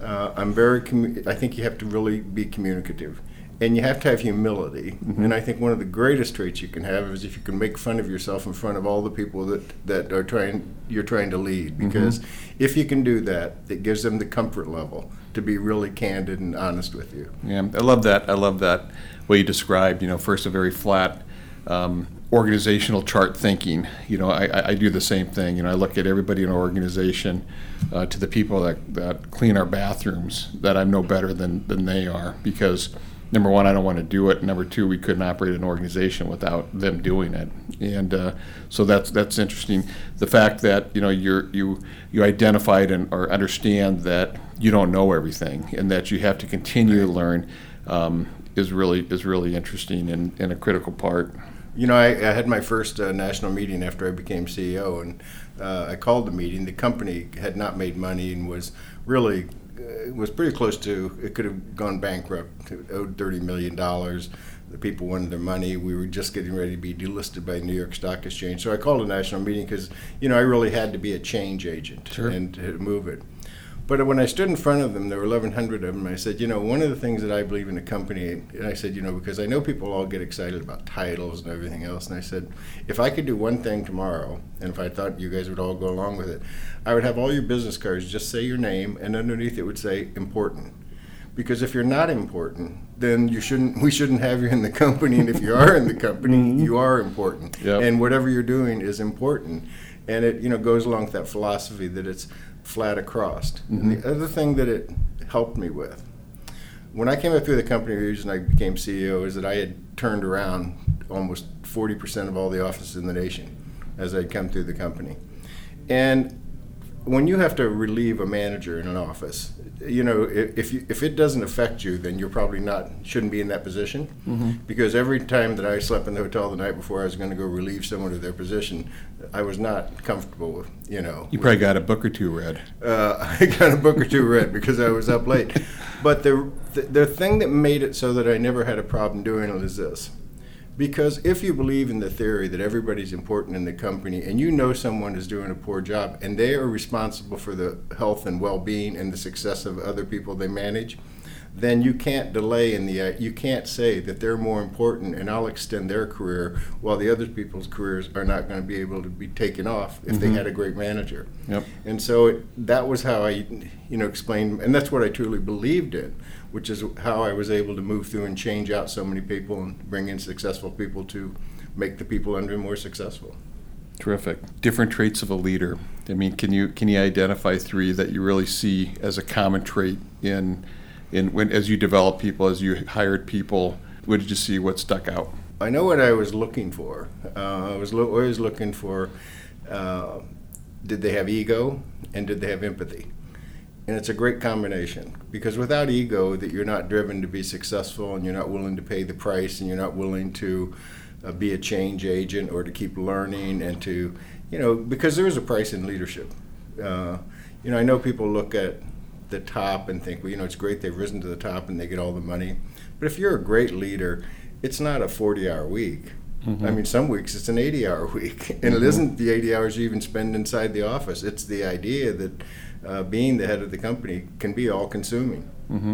uh, 0.00 0.32
I'm 0.36 0.52
very, 0.52 0.80
commu- 0.80 1.26
I 1.26 1.34
think 1.34 1.58
you 1.58 1.64
have 1.64 1.78
to 1.78 1.86
really 1.86 2.20
be 2.20 2.44
communicative 2.44 3.20
and 3.60 3.76
you 3.76 3.82
have 3.82 4.00
to 4.00 4.08
have 4.08 4.20
humility. 4.20 4.98
And 5.06 5.32
I 5.32 5.40
think 5.40 5.60
one 5.60 5.70
of 5.72 5.78
the 5.78 5.84
greatest 5.84 6.34
traits 6.34 6.60
you 6.60 6.68
can 6.68 6.84
have 6.84 7.04
is 7.10 7.24
if 7.24 7.36
you 7.36 7.42
can 7.42 7.58
make 7.58 7.78
fun 7.78 8.00
of 8.00 8.10
yourself 8.10 8.46
in 8.46 8.52
front 8.52 8.76
of 8.76 8.84
all 8.86 9.00
the 9.02 9.10
people 9.10 9.46
that, 9.46 9.86
that 9.86 10.12
are 10.12 10.24
trying 10.24 10.74
you're 10.88 11.02
trying 11.04 11.30
to 11.30 11.38
lead. 11.38 11.78
Because 11.78 12.20
if 12.58 12.76
you 12.76 12.84
can 12.84 13.02
do 13.04 13.20
that, 13.22 13.56
it 13.68 13.82
gives 13.82 14.02
them 14.02 14.18
the 14.18 14.26
comfort 14.26 14.68
level 14.68 15.10
to 15.34 15.40
be 15.42 15.56
really 15.58 15.90
candid 15.90 16.40
and 16.40 16.54
honest 16.56 16.94
with 16.94 17.14
you. 17.14 17.30
Yeah, 17.42 17.60
I 17.74 17.78
love 17.80 18.02
that. 18.04 18.28
I 18.28 18.34
love 18.34 18.58
that 18.60 18.90
way 19.28 19.38
you 19.38 19.44
described. 19.44 20.02
You 20.02 20.08
know, 20.08 20.18
first 20.18 20.46
a 20.46 20.50
very 20.50 20.70
flat 20.70 21.22
um, 21.66 22.06
organizational 22.32 23.02
chart 23.02 23.36
thinking. 23.36 23.86
You 24.08 24.18
know, 24.18 24.30
I, 24.30 24.46
I- 24.46 24.68
I 24.70 24.74
do 24.74 24.90
the 24.90 25.00
same 25.00 25.28
thing. 25.28 25.56
You 25.56 25.62
know, 25.62 25.70
I 25.70 25.74
look 25.74 25.96
at 25.96 26.06
everybody 26.06 26.42
in 26.42 26.48
our 26.50 26.58
organization, 26.58 27.46
uh, 27.92 28.06
to 28.06 28.18
the 28.18 28.26
people 28.28 28.60
that, 28.62 28.94
that 28.94 29.30
clean 29.30 29.56
our 29.56 29.64
bathrooms, 29.66 30.50
that 30.60 30.76
I'm 30.76 30.90
no 30.90 31.02
better 31.02 31.32
than 31.32 31.66
than 31.68 31.84
they 31.86 32.06
are 32.06 32.34
because. 32.42 32.90
Number 33.34 33.50
one, 33.50 33.66
I 33.66 33.72
don't 33.72 33.82
want 33.82 33.98
to 33.98 34.04
do 34.04 34.30
it. 34.30 34.44
Number 34.44 34.64
two, 34.64 34.86
we 34.86 34.96
couldn't 34.96 35.22
operate 35.22 35.56
an 35.56 35.64
organization 35.64 36.28
without 36.28 36.68
them 36.72 37.02
doing 37.02 37.34
it, 37.34 37.48
and 37.80 38.14
uh, 38.14 38.34
so 38.68 38.84
that's 38.84 39.10
that's 39.10 39.40
interesting. 39.40 39.82
The 40.18 40.28
fact 40.28 40.62
that 40.62 40.94
you 40.94 41.00
know 41.00 41.08
you're 41.08 41.50
you 41.50 41.80
you 42.12 42.22
identified 42.22 42.92
and 42.92 43.12
or 43.12 43.28
understand 43.32 44.02
that 44.02 44.36
you 44.60 44.70
don't 44.70 44.92
know 44.92 45.10
everything, 45.10 45.68
and 45.76 45.90
that 45.90 46.12
you 46.12 46.20
have 46.20 46.38
to 46.38 46.46
continue 46.46 47.00
to 47.00 47.10
learn 47.10 47.50
um, 47.88 48.28
is 48.54 48.72
really 48.72 49.00
is 49.10 49.24
really 49.24 49.56
interesting 49.56 50.10
and, 50.10 50.32
and 50.40 50.52
a 50.52 50.56
critical 50.56 50.92
part. 50.92 51.34
You 51.74 51.88
know, 51.88 51.96
I, 51.96 52.10
I 52.10 52.34
had 52.34 52.46
my 52.46 52.60
first 52.60 53.00
uh, 53.00 53.10
national 53.10 53.50
meeting 53.50 53.82
after 53.82 54.06
I 54.06 54.12
became 54.12 54.46
CEO, 54.46 55.02
and 55.02 55.20
uh, 55.60 55.86
I 55.88 55.96
called 55.96 56.28
the 56.28 56.30
meeting. 56.30 56.66
The 56.66 56.72
company 56.72 57.30
had 57.40 57.56
not 57.56 57.76
made 57.76 57.96
money 57.96 58.32
and 58.32 58.48
was 58.48 58.70
really 59.06 59.48
uh, 59.78 60.12
was 60.14 60.30
pretty 60.30 60.54
close 60.56 60.76
to 60.78 61.18
it 61.22 61.34
could 61.34 61.44
have 61.44 61.74
gone 61.76 61.98
bankrupt, 62.00 62.72
owed 62.92 63.16
thirty 63.16 63.40
million 63.40 63.74
dollars. 63.74 64.30
the 64.70 64.78
people 64.78 65.06
wanted 65.06 65.30
their 65.30 65.38
money. 65.38 65.76
We 65.76 65.94
were 65.94 66.06
just 66.06 66.34
getting 66.34 66.54
ready 66.54 66.72
to 66.72 66.76
be 66.76 66.92
delisted 66.94 67.44
by 67.46 67.60
the 67.60 67.64
New 67.64 67.74
York 67.74 67.94
Stock 67.94 68.24
Exchange. 68.26 68.62
So 68.62 68.72
I 68.72 68.76
called 68.76 69.02
a 69.02 69.06
national 69.06 69.40
meeting 69.42 69.64
because, 69.66 69.88
you 70.20 70.28
know, 70.28 70.36
I 70.36 70.40
really 70.40 70.70
had 70.70 70.92
to 70.94 70.98
be 70.98 71.12
a 71.12 71.18
change 71.18 71.64
agent 71.66 72.08
Sure. 72.12 72.28
and 72.28 72.52
to 72.54 72.78
move 72.78 73.06
it. 73.06 73.22
But 73.86 74.06
when 74.06 74.18
I 74.18 74.24
stood 74.24 74.48
in 74.48 74.56
front 74.56 74.80
of 74.80 74.94
them, 74.94 75.10
there 75.10 75.18
were 75.18 75.28
1,100 75.28 75.84
of 75.84 75.94
them. 75.94 76.06
I 76.06 76.16
said, 76.16 76.40
you 76.40 76.46
know, 76.46 76.58
one 76.58 76.80
of 76.80 76.88
the 76.88 76.96
things 76.96 77.20
that 77.20 77.30
I 77.30 77.42
believe 77.42 77.68
in 77.68 77.76
a 77.76 77.82
company, 77.82 78.28
and 78.28 78.66
I 78.66 78.72
said, 78.72 78.96
you 78.96 79.02
know, 79.02 79.12
because 79.12 79.38
I 79.38 79.44
know 79.44 79.60
people 79.60 79.92
all 79.92 80.06
get 80.06 80.22
excited 80.22 80.62
about 80.62 80.86
titles 80.86 81.42
and 81.42 81.50
everything 81.50 81.84
else, 81.84 82.06
and 82.06 82.16
I 82.16 82.20
said, 82.20 82.50
if 82.88 82.98
I 82.98 83.10
could 83.10 83.26
do 83.26 83.36
one 83.36 83.62
thing 83.62 83.84
tomorrow, 83.84 84.40
and 84.60 84.70
if 84.70 84.78
I 84.78 84.88
thought 84.88 85.20
you 85.20 85.28
guys 85.28 85.50
would 85.50 85.58
all 85.58 85.74
go 85.74 85.88
along 85.90 86.16
with 86.16 86.30
it, 86.30 86.40
I 86.86 86.94
would 86.94 87.04
have 87.04 87.18
all 87.18 87.30
your 87.30 87.42
business 87.42 87.76
cards 87.76 88.10
just 88.10 88.30
say 88.30 88.40
your 88.40 88.56
name, 88.56 88.96
and 89.02 89.14
underneath 89.14 89.58
it 89.58 89.62
would 89.62 89.78
say 89.78 90.08
important. 90.16 90.72
Because 91.34 91.60
if 91.62 91.74
you're 91.74 91.84
not 91.84 92.08
important, 92.08 92.78
then 92.98 93.28
you 93.28 93.40
shouldn't. 93.40 93.78
We 93.82 93.90
shouldn't 93.90 94.20
have 94.20 94.40
you 94.40 94.48
in 94.48 94.62
the 94.62 94.70
company. 94.70 95.18
And 95.18 95.28
if 95.28 95.40
you 95.40 95.54
are 95.54 95.76
in 95.76 95.88
the 95.88 95.94
company, 95.94 96.36
mm-hmm. 96.38 96.64
you 96.64 96.76
are 96.76 97.00
important. 97.00 97.58
Yep. 97.60 97.82
And 97.82 98.00
whatever 98.00 98.30
you're 98.30 98.44
doing 98.44 98.80
is 98.80 99.00
important. 99.00 99.64
And 100.06 100.24
it 100.24 100.40
you 100.42 100.48
know 100.48 100.58
goes 100.58 100.86
along 100.86 101.06
with 101.06 101.12
that 101.14 101.26
philosophy 101.26 101.88
that 101.88 102.06
it's 102.06 102.28
flat 102.64 102.98
across. 102.98 103.60
And 103.68 103.80
mm-hmm. 103.80 104.00
the 104.00 104.10
other 104.10 104.26
thing 104.26 104.56
that 104.56 104.68
it 104.68 104.90
helped 105.28 105.56
me 105.56 105.70
with, 105.70 106.02
when 106.92 107.08
I 107.08 107.16
came 107.16 107.32
up 107.32 107.44
through 107.44 107.56
the 107.56 107.62
company, 107.62 107.94
the 107.94 108.02
reason 108.02 108.30
I 108.30 108.38
became 108.38 108.74
CEO 108.74 109.26
is 109.26 109.34
that 109.34 109.44
I 109.44 109.56
had 109.56 109.96
turned 109.96 110.24
around 110.24 111.04
almost 111.10 111.62
40% 111.62 112.28
of 112.28 112.36
all 112.36 112.50
the 112.50 112.64
offices 112.64 112.96
in 112.96 113.06
the 113.06 113.12
nation 113.12 113.56
as 113.98 114.14
I'd 114.14 114.30
come 114.30 114.48
through 114.48 114.64
the 114.64 114.74
company. 114.74 115.16
And 115.88 116.40
when 117.04 117.26
you 117.26 117.38
have 117.38 117.54
to 117.56 117.68
relieve 117.68 118.20
a 118.20 118.26
manager 118.26 118.80
in 118.80 118.86
an 118.86 118.96
office, 118.96 119.52
you 119.86 120.02
know, 120.02 120.22
if, 120.22 120.56
if, 120.58 120.72
you, 120.72 120.86
if 120.88 121.02
it 121.02 121.16
doesn't 121.16 121.42
affect 121.42 121.84
you, 121.84 121.98
then 121.98 122.18
you're 122.18 122.28
probably 122.28 122.60
not, 122.60 122.90
shouldn't 123.02 123.32
be 123.32 123.40
in 123.40 123.48
that 123.48 123.62
position. 123.64 124.08
Because 124.66 124.94
every 124.94 125.20
time 125.20 125.56
that 125.56 125.66
I 125.66 125.78
slept 125.78 126.06
in 126.06 126.14
the 126.14 126.22
hotel 126.22 126.50
the 126.50 126.56
night 126.56 126.72
before 126.72 127.02
I 127.02 127.04
was 127.04 127.16
going 127.16 127.30
to 127.30 127.36
go 127.36 127.44
relieve 127.44 127.84
someone 127.84 128.12
of 128.12 128.22
their 128.22 128.32
position, 128.32 128.90
I 129.32 129.42
was 129.42 129.58
not 129.58 130.02
comfortable 130.04 130.52
with, 130.52 130.70
you 130.88 131.02
know. 131.02 131.28
You 131.30 131.38
probably 131.38 131.58
got 131.58 131.76
a 131.76 131.80
book 131.80 132.04
or 132.04 132.10
two 132.10 132.30
read. 132.30 132.60
Uh, 132.82 133.36
I 133.40 133.46
got 133.46 133.72
a 133.72 133.76
book 133.76 133.98
or 133.98 134.04
two 134.04 134.26
read 134.26 134.52
because 134.52 134.80
I 134.80 134.88
was 134.88 135.08
up 135.08 135.26
late. 135.26 135.56
But 136.02 136.22
the, 136.22 136.52
the 136.74 136.82
the 136.82 137.06
thing 137.06 137.38
that 137.38 137.48
made 137.48 137.82
it 137.82 137.96
so 137.96 138.12
that 138.12 138.28
I 138.28 138.36
never 138.36 138.64
had 138.64 138.78
a 138.78 138.82
problem 138.82 139.22
doing 139.22 139.48
it 139.48 139.62
is 139.62 139.76
this. 139.76 140.10
Because 140.76 141.24
if 141.24 141.42
you 141.42 141.54
believe 141.54 141.88
in 141.88 142.00
the 142.00 142.10
theory 142.10 142.48
that 142.48 142.60
everybody's 142.60 143.12
important 143.12 143.54
in 143.54 143.64
the 143.64 143.72
company 143.72 144.22
and 144.22 144.40
you 144.40 144.50
know 144.50 144.72
someone 144.72 145.14
is 145.14 145.28
doing 145.28 145.50
a 145.50 145.54
poor 145.54 145.80
job 145.80 146.18
and 146.20 146.36
they 146.36 146.54
are 146.54 146.66
responsible 146.66 147.36
for 147.36 147.54
the 147.54 147.78
health 147.96 148.26
and 148.26 148.40
well-being 148.40 148.96
and 148.96 149.12
the 149.12 149.16
success 149.16 149.66
of 149.66 149.78
other 149.78 150.04
people 150.04 150.34
they 150.34 150.48
manage, 150.48 150.98
then 151.54 151.82
you 151.82 151.94
can't 151.94 152.32
delay 152.32 152.74
in 152.74 152.86
the 152.86 153.00
uh, 153.00 153.12
you 153.18 153.32
can't 153.32 153.68
say 153.68 154.00
that 154.00 154.18
they're 154.18 154.36
more 154.36 154.60
important 154.60 155.14
and 155.14 155.30
I'll 155.30 155.46
extend 155.46 155.88
their 155.88 156.06
career 156.06 156.60
while 156.80 156.96
the 156.96 157.08
other 157.08 157.26
people's 157.28 157.68
careers 157.68 158.08
are 158.16 158.24
not 158.24 158.48
going 158.48 158.60
to 158.60 158.66
be 158.66 158.80
able 158.80 159.02
to 159.04 159.08
be 159.08 159.28
taken 159.28 159.66
off 159.66 160.00
if 160.04 160.18
they 160.18 160.30
had 160.30 160.48
a 160.48 160.50
great 160.50 160.74
manager. 160.74 161.28
Yep. 161.46 161.64
And 161.84 162.02
so 162.02 162.26
it, 162.26 162.66
that 162.66 162.88
was 162.88 163.04
how 163.04 163.24
I, 163.24 163.46
you 163.88 163.96
know, 163.96 164.06
explained, 164.06 164.60
and 164.62 164.74
that's 164.74 164.90
what 164.90 165.04
I 165.04 165.08
truly 165.08 165.38
believed 165.38 165.94
in, 165.94 166.16
which 166.54 166.70
is 166.70 166.84
how 166.98 167.20
I 167.20 167.32
was 167.32 167.50
able 167.50 167.74
to 167.74 167.82
move 167.82 168.06
through 168.06 168.26
and 168.26 168.38
change 168.38 168.70
out 168.70 168.88
so 168.88 169.04
many 169.04 169.20
people 169.20 169.60
and 169.60 169.76
bring 169.90 170.06
in 170.06 170.20
successful 170.20 170.70
people 170.70 171.02
to 171.06 171.34
make 171.74 171.98
the 171.98 172.04
people 172.04 172.36
under 172.36 172.56
more 172.56 172.76
successful. 172.76 173.34
Terrific. 173.98 174.38
Different 174.60 174.92
traits 174.92 175.20
of 175.20 175.30
a 175.30 175.34
leader. 175.34 175.80
I 176.08 176.14
mean, 176.14 176.36
can 176.36 176.52
you 176.52 176.68
can 176.68 176.86
you 176.86 177.00
identify 177.00 177.58
three 177.58 177.90
that 177.90 178.10
you 178.10 178.22
really 178.22 178.46
see 178.46 178.94
as 179.00 179.18
a 179.18 179.22
common 179.22 179.64
trait 179.64 179.98
in 180.22 180.64
in 181.10 181.32
when 181.32 181.50
as 181.50 181.68
you 181.68 181.76
develop 181.76 182.20
people, 182.20 182.46
as 182.46 182.62
you 182.62 182.86
hired 182.86 183.26
people? 183.26 183.80
What 184.04 184.20
did 184.20 184.30
you 184.30 184.36
see? 184.36 184.60
What 184.60 184.78
stuck 184.78 185.08
out? 185.08 185.34
I 185.60 185.70
know 185.70 185.84
what 185.84 186.00
I 186.00 186.12
was 186.12 186.34
looking 186.34 186.70
for. 186.70 187.08
Uh, 187.34 187.72
I 187.72 187.76
was 187.78 187.92
lo- 187.92 188.06
always 188.06 188.38
looking 188.38 188.72
for 188.72 189.10
uh, 189.68 190.20
did 190.86 191.02
they 191.02 191.14
have 191.14 191.28
ego 191.28 191.82
and 192.12 192.28
did 192.28 192.40
they 192.40 192.50
have 192.50 192.62
empathy? 192.62 193.08
And 193.86 193.96
it's 193.96 194.08
a 194.08 194.14
great 194.14 194.40
combination 194.40 195.14
because 195.30 195.58
without 195.58 195.90
ego, 195.90 196.36
that 196.36 196.50
you're 196.52 196.64
not 196.64 196.88
driven 196.88 197.20
to 197.20 197.28
be 197.28 197.42
successful 197.42 198.16
and 198.16 198.24
you're 198.24 198.34
not 198.34 198.48
willing 198.48 198.76
to 198.76 198.82
pay 198.82 199.02
the 199.02 199.12
price 199.12 199.60
and 199.60 199.68
you're 199.68 199.76
not 199.76 199.94
willing 199.94 200.32
to 200.34 200.74
uh, 201.22 201.32
be 201.32 201.52
a 201.52 201.58
change 201.58 202.04
agent 202.04 202.50
or 202.50 202.62
to 202.64 202.70
keep 202.70 202.96
learning 202.96 203.60
and 203.60 203.82
to, 203.82 204.14
you 204.50 204.58
know, 204.58 204.74
because 204.74 205.16
there 205.16 205.26
is 205.26 205.36
a 205.36 205.42
price 205.42 205.74
in 205.74 205.86
leadership. 205.86 206.30
Uh, 206.82 207.18
you 207.62 207.70
know, 207.70 207.78
I 207.78 207.82
know 207.82 207.98
people 207.98 208.26
look 208.26 208.54
at 208.54 208.76
the 209.28 209.40
top 209.40 209.88
and 209.88 210.02
think, 210.02 210.22
well, 210.22 210.30
you 210.30 210.36
know, 210.36 210.44
it's 210.44 210.54
great 210.54 210.80
they've 210.80 210.96
risen 210.96 211.20
to 211.20 211.26
the 211.26 211.36
top 211.36 211.68
and 211.68 211.78
they 211.78 211.86
get 211.86 211.98
all 211.98 212.12
the 212.12 212.20
money. 212.20 212.56
But 212.98 213.06
if 213.06 213.18
you're 213.18 213.34
a 213.34 213.42
great 213.42 213.72
leader, 213.72 214.24
it's 214.62 214.80
not 214.80 215.02
a 215.02 215.08
40 215.08 215.50
hour 215.50 215.66
week. 215.66 216.12
I 216.46 216.70
mean, 216.70 216.84
some 216.84 217.08
weeks 217.08 217.34
it's 217.34 217.48
an 217.48 217.56
80 217.56 217.86
hour 217.86 218.06
week. 218.14 218.50
And 218.50 218.74
it 218.74 218.82
isn't 218.82 219.16
the 219.16 219.30
80 219.30 219.54
hours 219.54 219.76
you 219.76 219.84
even 219.84 220.00
spend 220.00 220.34
inside 220.36 220.74
the 220.74 220.82
office. 220.82 221.22
It's 221.22 221.44
the 221.44 221.64
idea 221.64 222.12
that 222.12 222.42
uh, 222.86 223.02
being 223.02 223.36
the 223.38 223.46
head 223.46 223.62
of 223.62 223.70
the 223.70 223.78
company 223.78 224.28
can 224.38 224.52
be 224.52 224.68
all 224.70 224.86
consuming. 224.88 225.50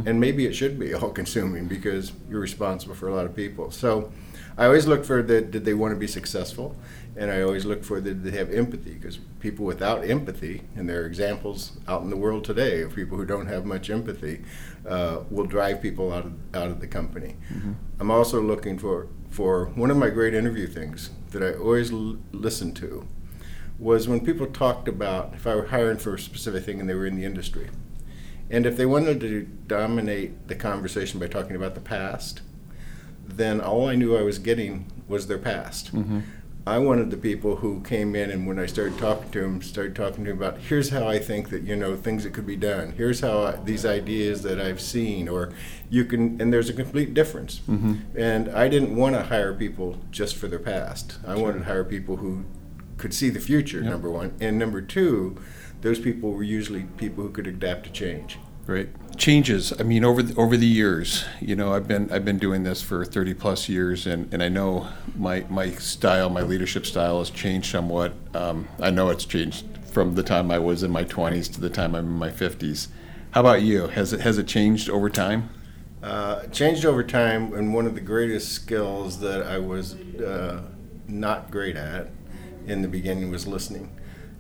And 0.09 0.19
maybe 0.21 0.47
it 0.47 0.55
should 0.55 0.79
be 0.79 0.93
all 0.99 1.11
consuming 1.11 1.67
because 1.69 2.13
you're 2.29 2.41
responsible 2.41 2.95
for 2.95 3.09
a 3.09 3.15
lot 3.15 3.25
of 3.25 3.35
people. 3.37 3.71
So 3.71 4.13
I 4.59 4.67
always 4.67 4.87
look 4.87 5.05
for 5.05 5.23
the, 5.23 5.41
did 5.41 5.65
they 5.65 5.75
want 5.75 5.95
to 5.95 5.99
be 5.99 6.09
successful? 6.09 6.75
And 7.17 7.31
I 7.31 7.43
always 7.43 7.65
look 7.65 7.85
for 7.85 8.01
did 8.01 8.23
they 8.25 8.33
have 8.37 8.53
empathy? 8.53 8.95
Because 8.95 9.19
people 9.41 9.65
without 9.65 10.05
empathy, 10.09 10.63
and 10.77 10.89
there 10.89 11.03
are 11.03 11.07
examples 11.07 11.73
out 11.89 12.03
in 12.03 12.11
the 12.11 12.17
world 12.17 12.45
today 12.45 12.83
of 12.83 12.95
people 12.95 13.17
who 13.17 13.25
don't 13.25 13.47
have 13.47 13.65
much 13.65 13.91
empathy, 13.91 14.43
uh, 14.87 15.21
will 15.31 15.47
drive 15.47 15.81
people 15.81 16.13
out 16.13 16.25
of, 16.27 16.33
out 16.55 16.69
of 16.69 16.81
the 16.81 16.87
company. 16.87 17.37
I'm 18.01 18.11
also 18.11 18.41
looking 18.41 18.79
for, 18.79 19.07
for 19.31 19.67
one 19.77 19.91
of 19.91 19.97
my 19.97 20.11
great 20.11 20.35
interview 20.35 20.67
things 20.67 21.11
that 21.31 21.43
I 21.43 21.53
always 21.55 21.93
l- 21.93 22.17
listen 22.33 22.73
to 22.75 23.07
was 23.81 24.07
when 24.07 24.25
people 24.25 24.47
talked 24.47 24.87
about 24.87 25.33
if 25.35 25.47
I 25.47 25.55
were 25.55 25.67
hiring 25.67 25.97
for 25.97 26.15
a 26.15 26.19
specific 26.19 26.65
thing 26.65 26.81
and 26.81 26.89
they 26.89 26.95
were 26.95 27.07
in 27.07 27.17
the 27.17 27.25
industry. 27.25 27.71
And 28.51 28.67
if 28.67 28.77
they 28.77 28.87
wanted 28.87 29.21
to 29.21 29.43
dominate 29.67 30.49
the 30.49 30.55
conversation 30.55 31.19
by 31.19 31.29
talking 31.29 31.57
about 31.57 31.75
the 31.75 31.81
past, 31.81 32.43
then 33.27 33.61
all 33.61 33.89
I 33.89 33.95
knew 33.95 34.17
I 34.17 34.23
was 34.23 34.39
getting 34.39 34.93
was 35.09 35.29
their 35.29 35.39
past. 35.39 35.95
Mm-hmm. 35.95 36.21
I 36.67 36.79
wanted 36.79 37.11
the 37.11 37.17
people 37.17 37.57
who 37.57 37.81
came 37.81 38.15
in 38.15 38.31
and 38.31 38.47
when 38.47 38.59
I 38.59 38.67
started 38.67 38.99
talking 38.99 39.31
to 39.31 39.41
them, 39.41 39.63
started 39.63 39.97
talking 39.97 40.25
to 40.25 40.31
them 40.31 40.43
about 40.43 40.59
here's 40.59 40.91
how 40.91 41.09
I 41.09 41.19
think 41.19 41.49
that 41.49 41.63
you 41.63 41.75
know 41.75 41.97
things 41.97 42.25
that 42.25 42.35
could 42.35 42.47
be 42.47 42.57
done. 42.57 42.93
Here's 42.93 43.21
how 43.21 43.45
I, 43.45 43.57
these 43.57 43.87
ideas 43.87 44.43
that 44.43 44.61
I've 44.61 44.81
seen, 44.81 45.27
or 45.27 45.53
you 45.89 46.05
can, 46.05 46.39
and 46.41 46.53
there's 46.53 46.69
a 46.69 46.75
complete 46.75 47.15
difference. 47.15 47.61
Mm-hmm. 47.61 48.17
And 48.17 48.51
I 48.51 48.69
didn't 48.69 48.95
want 48.95 49.15
to 49.15 49.23
hire 49.23 49.55
people 49.55 49.99
just 50.11 50.37
for 50.37 50.49
their 50.49 50.59
past. 50.59 51.19
I 51.27 51.35
wanted 51.35 51.61
to 51.61 51.65
hire 51.65 51.83
people 51.83 52.17
who 52.17 52.45
could 53.01 53.15
see 53.15 53.31
the 53.31 53.41
future. 53.41 53.81
Number 53.81 54.11
one, 54.11 54.35
and 54.41 54.59
number 54.59 54.81
two, 54.81 55.41
those 55.81 55.99
people 55.99 56.31
were 56.33 56.43
usually 56.43 56.83
people 56.99 57.25
who 57.25 57.31
could 57.31 57.47
adapt 57.47 57.85
to 57.85 57.93
change. 57.93 58.39
Right. 58.67 58.89
Changes. 59.17 59.73
I 59.81 59.83
mean, 59.83 60.05
over 60.05 60.23
the, 60.23 60.39
over 60.41 60.57
the 60.57 60.67
years, 60.67 61.25
you 61.41 61.57
know, 61.57 61.75
I've 61.75 61.89
been 61.89 62.13
I've 62.13 62.25
been 62.25 62.39
doing 62.39 62.63
this 62.63 62.83
for 62.83 63.05
30 63.05 63.35
plus 63.35 63.69
years, 63.69 64.07
and, 64.07 64.33
and 64.33 64.43
I 64.43 64.49
know 64.49 64.87
my 65.17 65.45
my 65.49 65.71
style, 65.73 66.31
my 66.31 66.43
leadership 66.43 66.87
style 66.87 67.19
has 67.19 67.31
changed 67.31 67.71
somewhat. 67.71 68.13
Um, 68.35 68.69
I 68.79 68.91
know 68.91 69.09
it's 69.09 69.25
changed 69.25 69.67
from 69.91 70.15
the 70.15 70.23
time 70.23 70.51
I 70.51 70.59
was 70.59 70.85
in 70.85 70.91
my 70.93 71.05
20s 71.05 71.53
to 71.55 71.61
the 71.61 71.71
time 71.71 71.97
I'm 71.97 72.07
in 72.07 72.19
my 72.19 72.31
50s. 72.31 72.89
How 73.33 73.41
about 73.41 73.63
you? 73.63 73.89
Has 73.89 74.13
it 74.13 74.21
has 74.21 74.39
it 74.39 74.47
changed 74.47 74.89
over 74.89 75.11
time? 75.11 75.51
Uh, 76.03 76.47
changed 76.47 76.85
over 76.85 77.03
time, 77.03 77.53
and 77.55 77.75
one 77.75 77.87
of 77.87 77.95
the 77.95 78.01
greatest 78.01 78.53
skills 78.53 79.21
that 79.21 79.43
I 79.43 79.59
was 79.59 79.95
uh, 79.95 80.63
not 81.09 81.51
great 81.51 81.77
at 81.77 82.11
in 82.71 82.83
the 82.83 82.89
beginning 82.89 83.31
was 83.31 83.47
listening. 83.47 83.91